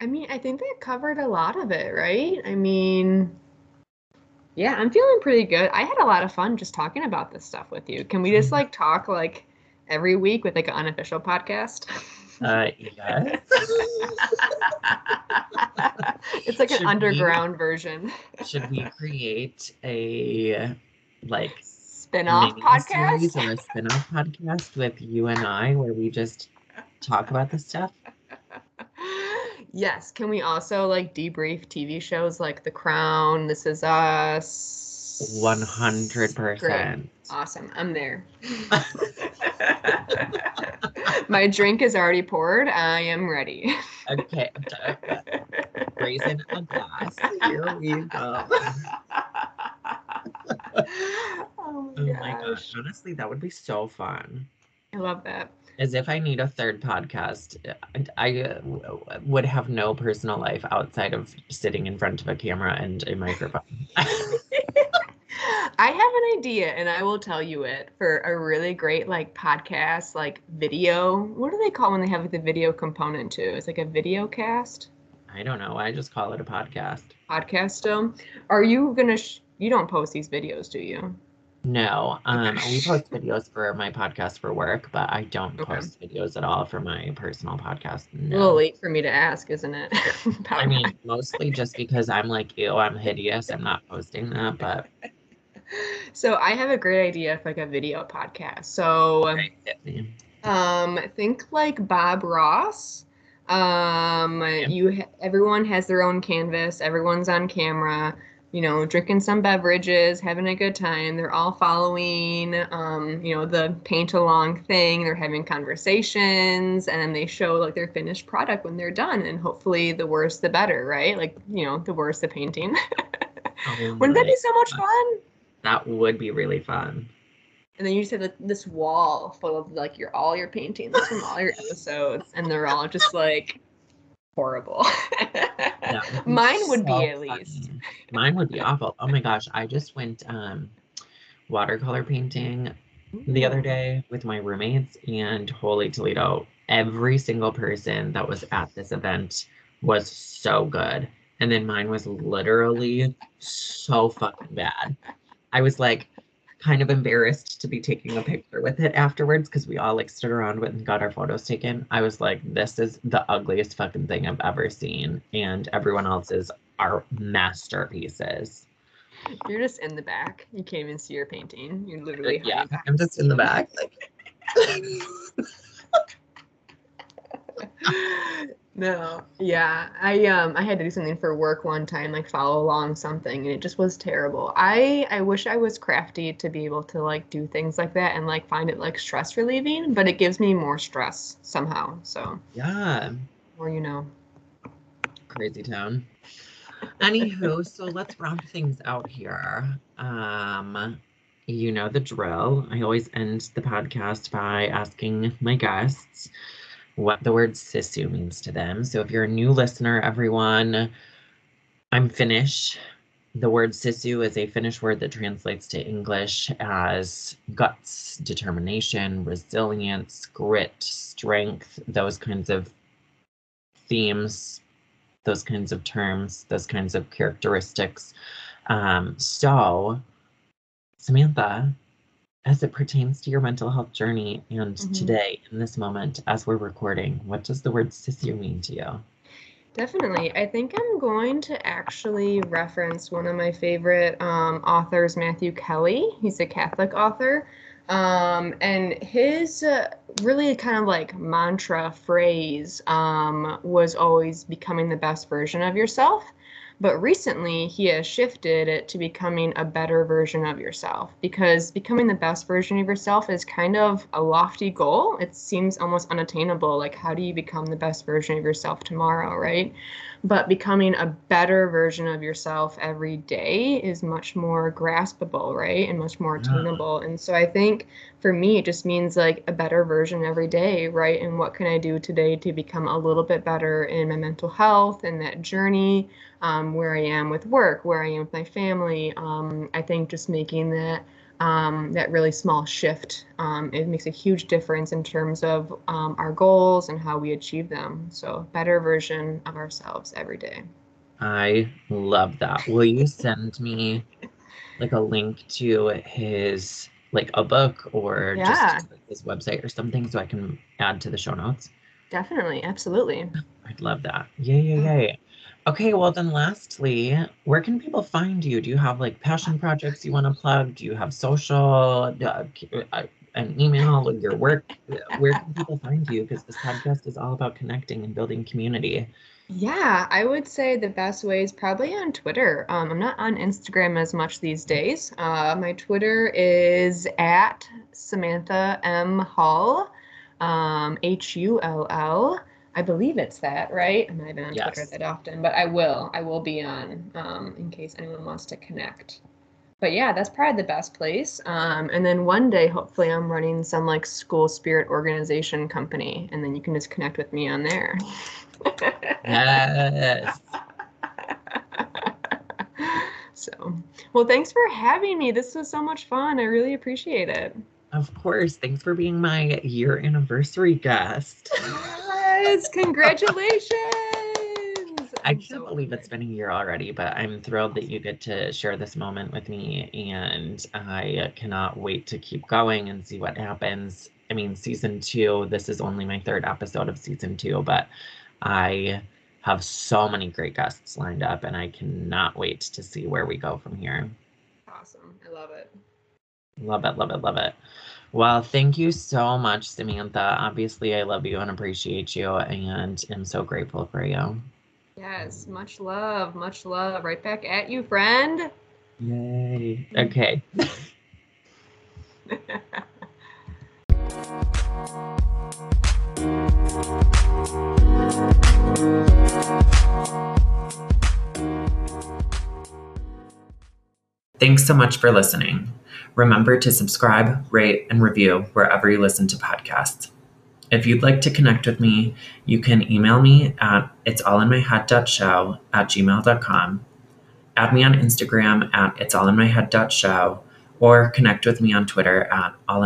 [0.02, 2.40] I mean, I think that covered a lot of it, right?
[2.44, 3.34] I mean,
[4.56, 5.70] yeah, I'm feeling pretty good.
[5.72, 8.04] I had a lot of fun just talking about this stuff with you.
[8.04, 9.46] Can we just like talk like
[9.88, 11.86] every week with like an unofficial podcast?
[12.42, 13.40] Uh, yes.
[16.46, 18.12] it's like an Should we- underground version.
[18.46, 20.76] Should we create a
[21.24, 21.64] like
[22.08, 23.36] Spin-off podcast?
[23.36, 26.48] or a spin-off podcast with you and I where we just
[27.02, 27.92] talk about this stuff?
[29.74, 30.12] yes.
[30.12, 35.38] Can we also like debrief TV shows like The Crown, This Is Us?
[35.42, 36.60] One hundred Great.
[36.60, 37.10] percent.
[37.30, 37.72] Awesome.
[37.76, 38.24] I'm there.
[41.28, 42.70] My drink is already poured.
[42.70, 43.76] I am ready.
[44.10, 44.50] Okay,
[45.98, 47.16] raising a glass.
[47.44, 48.46] Here we go.
[51.78, 52.74] Oh Oh my gosh.
[52.78, 54.48] Honestly, that would be so fun.
[54.94, 55.52] I love that.
[55.80, 57.58] As if I need a third podcast,
[57.94, 58.62] I, I uh,
[59.24, 63.16] would have no personal life outside of sitting in front of a camera and a
[63.16, 63.62] microphone.
[65.80, 69.36] I have an idea and I will tell you it for a really great like
[69.36, 71.16] podcast, like video.
[71.16, 73.54] What do they call when they have like, the video component too?
[73.56, 74.90] It's like a video cast
[75.34, 75.78] I don't know.
[75.78, 77.04] I just call it a podcast.
[77.30, 78.14] podcast still.
[78.50, 79.18] Are you gonna?
[79.18, 81.16] Sh- you don't post these videos, do you?
[81.68, 85.76] No, um, we post videos for my podcast for work, but I don't Okay.
[85.76, 88.08] post videos at all for my personal podcast.
[88.14, 88.54] A little No.
[88.56, 89.92] late for me to ask, isn't it?
[90.52, 93.50] I mean, mostly just because I'm like, ew, I'm hideous.
[93.50, 94.88] I'm not posting that, but
[96.14, 98.66] so I have a great idea for like a video podcast.
[98.66, 99.38] So
[100.44, 103.06] um think like bob ross
[103.50, 108.16] um you ha- everyone has their own canvas everyone's on camera
[108.52, 111.18] you know drinking some beverages having a good time.
[111.18, 115.04] They're all following um you know the paint along thing.
[115.04, 119.92] They're having conversations and they show like their finished product when they're done and hopefully
[119.92, 121.18] the worse the better right?
[121.18, 122.76] Like you know the worse the painting.
[123.68, 125.20] Oh wouldn't that be so much fun?
[125.64, 127.10] That would be really fun.
[127.78, 130.98] And then you just have like, this wall full of like your all your paintings
[131.08, 133.60] from all your episodes, and they're all just like
[134.38, 134.86] horrible.
[136.28, 137.66] Mine would be at least.
[137.66, 137.80] funny.
[138.12, 138.96] Mine would be awful.
[139.00, 140.70] Oh my gosh, I just went um
[141.50, 142.72] watercolor painting
[143.26, 148.74] the other day with my roommates, and holy Toledo, every single person that was at
[148.76, 149.48] this event
[149.82, 151.08] was so good.
[151.40, 154.96] And then mine was literally so fucking bad.
[155.52, 156.10] I was like
[156.60, 160.10] kind of embarrassed to be taking a picture with it afterwards because we all like
[160.10, 161.86] stood around with and got our photos taken.
[161.92, 165.22] I was like, this is the ugliest fucking thing I've ever seen.
[165.34, 168.66] And everyone else's are masterpieces.
[169.48, 170.48] You're just in the back.
[170.52, 171.86] You can't even see your painting.
[171.88, 172.80] You're literally Yeah, hiding.
[172.88, 173.70] I'm just in the back.
[173.76, 174.12] Like,
[178.78, 182.62] no yeah i um i had to do something for work one time like follow
[182.62, 186.64] along something and it just was terrible i i wish i was crafty to be
[186.64, 190.08] able to like do things like that and like find it like stress relieving but
[190.08, 193.12] it gives me more stress somehow so yeah,
[193.58, 194.06] or you know
[195.38, 196.06] crazy town.
[197.02, 199.80] Anywho, so let's round things out here.
[199.98, 201.00] Um,
[201.46, 202.68] you know the drill.
[202.72, 206.30] I always end the podcast by asking my guests
[206.98, 208.84] what the word sisu means to them.
[208.84, 210.90] So if you're a new listener, everyone,
[211.92, 212.78] I'm Finnish.
[213.36, 220.26] The word sisu is a Finnish word that translates to English as guts, determination, resilience,
[220.26, 222.74] grit, strength, those kinds of
[223.88, 224.62] themes,
[225.24, 228.16] those kinds of terms, those kinds of characteristics.
[228.68, 230.02] Um, so,
[230.98, 231.76] Samantha,
[232.48, 234.94] as it pertains to your mental health journey and Mhm.
[234.94, 239.04] today in this moment as we're recording, what does the word sisu mean to you?
[239.74, 240.36] Definitely.
[240.36, 246.10] I think I'm going to actually reference one of my favorite um, authors, Matthew Kelly.
[246.22, 247.48] He's a Catholic author.
[247.90, 249.90] Um, and his uh,
[250.22, 256.24] really kind of like mantra phrase um, was always becoming the best version of yourself.
[256.80, 262.06] But recently, he has shifted it to becoming a better version of yourself because becoming
[262.06, 265.18] the best version of yourself is kind of a lofty goal.
[265.18, 266.78] It seems almost unattainable.
[266.78, 269.74] Like, how do you become the best version of yourself tomorrow, right?
[270.24, 275.88] But becoming a better version of yourself every day is much more graspable, right?
[275.90, 276.42] And much more Yeah.
[276.42, 277.00] attainable.
[277.00, 277.88] And so I think
[278.20, 281.22] for me, it just means like a better version every day, right?
[281.22, 284.50] And what can I do today to become a little bit better in my mental
[284.50, 286.10] health and that journey,
[286.42, 289.14] um, where I am with work, where I am with my family.
[289.18, 291.04] Um, I think just making that
[291.40, 296.16] um, that really small shift um, it makes a huge difference in terms of um,
[296.18, 298.08] our goals and how we achieve them.
[298.12, 300.64] So better version of ourselves every day.
[301.20, 302.68] I love that.
[302.68, 304.04] Will you send me
[304.80, 308.44] like a link to his like a book or Yeah.
[308.44, 311.72] just like, his website or something so I can add to the show notes?
[312.10, 313.30] Definitely, absolutely.
[313.66, 314.30] I'd love that.
[314.38, 315.20] Yay, yay, yay.
[315.68, 318.62] Okay, well then lastly, where can people find you?
[318.62, 320.76] Do you have like passion projects you want to plug?
[320.76, 322.46] Do you have social, uh,
[322.94, 323.04] uh,
[323.36, 324.72] an email, your work?
[325.20, 326.22] Where can people find you?
[326.22, 329.10] Because this podcast is all about connecting and building community.
[329.50, 332.66] Yeah, I would say the best way is probably on Twitter.
[332.70, 335.12] Um, I'm not on Instagram as much these days.
[335.18, 339.92] Uh, my Twitter is at Samantha M Hull,
[340.40, 342.40] um, H U L L.
[342.78, 344.06] I believe it's that, right?
[344.08, 346.12] I'm not on Twitter that often, but I will.
[346.14, 349.22] I will be on um, in case anyone wants to connect.
[349.80, 351.42] But yeah, that's probably the best place.
[351.48, 356.44] Um, and then one day, hopefully, I'm running some like school spirit organization company, and
[356.44, 357.98] then you can just connect with me on there.
[359.26, 360.40] Yes.
[363.34, 363.74] so,
[364.14, 365.32] well, thanks for having me.
[365.32, 366.40] This was so much fun.
[366.40, 367.56] I really appreciate it.
[367.92, 368.56] Of course.
[368.56, 371.50] Thanks for being my year anniversary guest.
[372.42, 373.72] Yes, congratulations.
[375.24, 378.22] I can't so believe it's been a year already, but I'm thrilled that you get
[378.22, 383.20] to share this moment with me, and I cannot wait to keep going and see
[383.20, 384.10] what happens.
[384.30, 387.88] I mean, season two, this is only my third episode of season two, but
[388.42, 389.02] I
[389.42, 393.38] have so many great guests lined up, and I cannot wait to see where we
[393.38, 394.10] go from here.
[394.68, 395.16] Awesome.
[395.28, 395.74] I love it.
[396.62, 397.54] Love it, love it, love it.
[398.12, 400.38] Well, thank you so much, Samantha.
[400.40, 404.42] Obviously, I love you and appreciate you, and am so grateful for you.
[404.98, 407.04] Yes, much love, much love.
[407.04, 408.50] Right back at you, friend.
[409.00, 409.88] Yay.
[409.96, 410.42] Okay.
[424.40, 425.74] Thanks so much for listening.
[426.16, 430.12] Remember to subscribe, rate, and review wherever you listen to podcasts.
[430.70, 432.14] If you'd like to connect with me,
[432.46, 436.86] you can email me at it'sallinmyhead.show at gmail.com,
[437.56, 440.40] add me on Instagram at it'sallinmyhead.show,
[440.80, 442.84] or connect with me on Twitter at All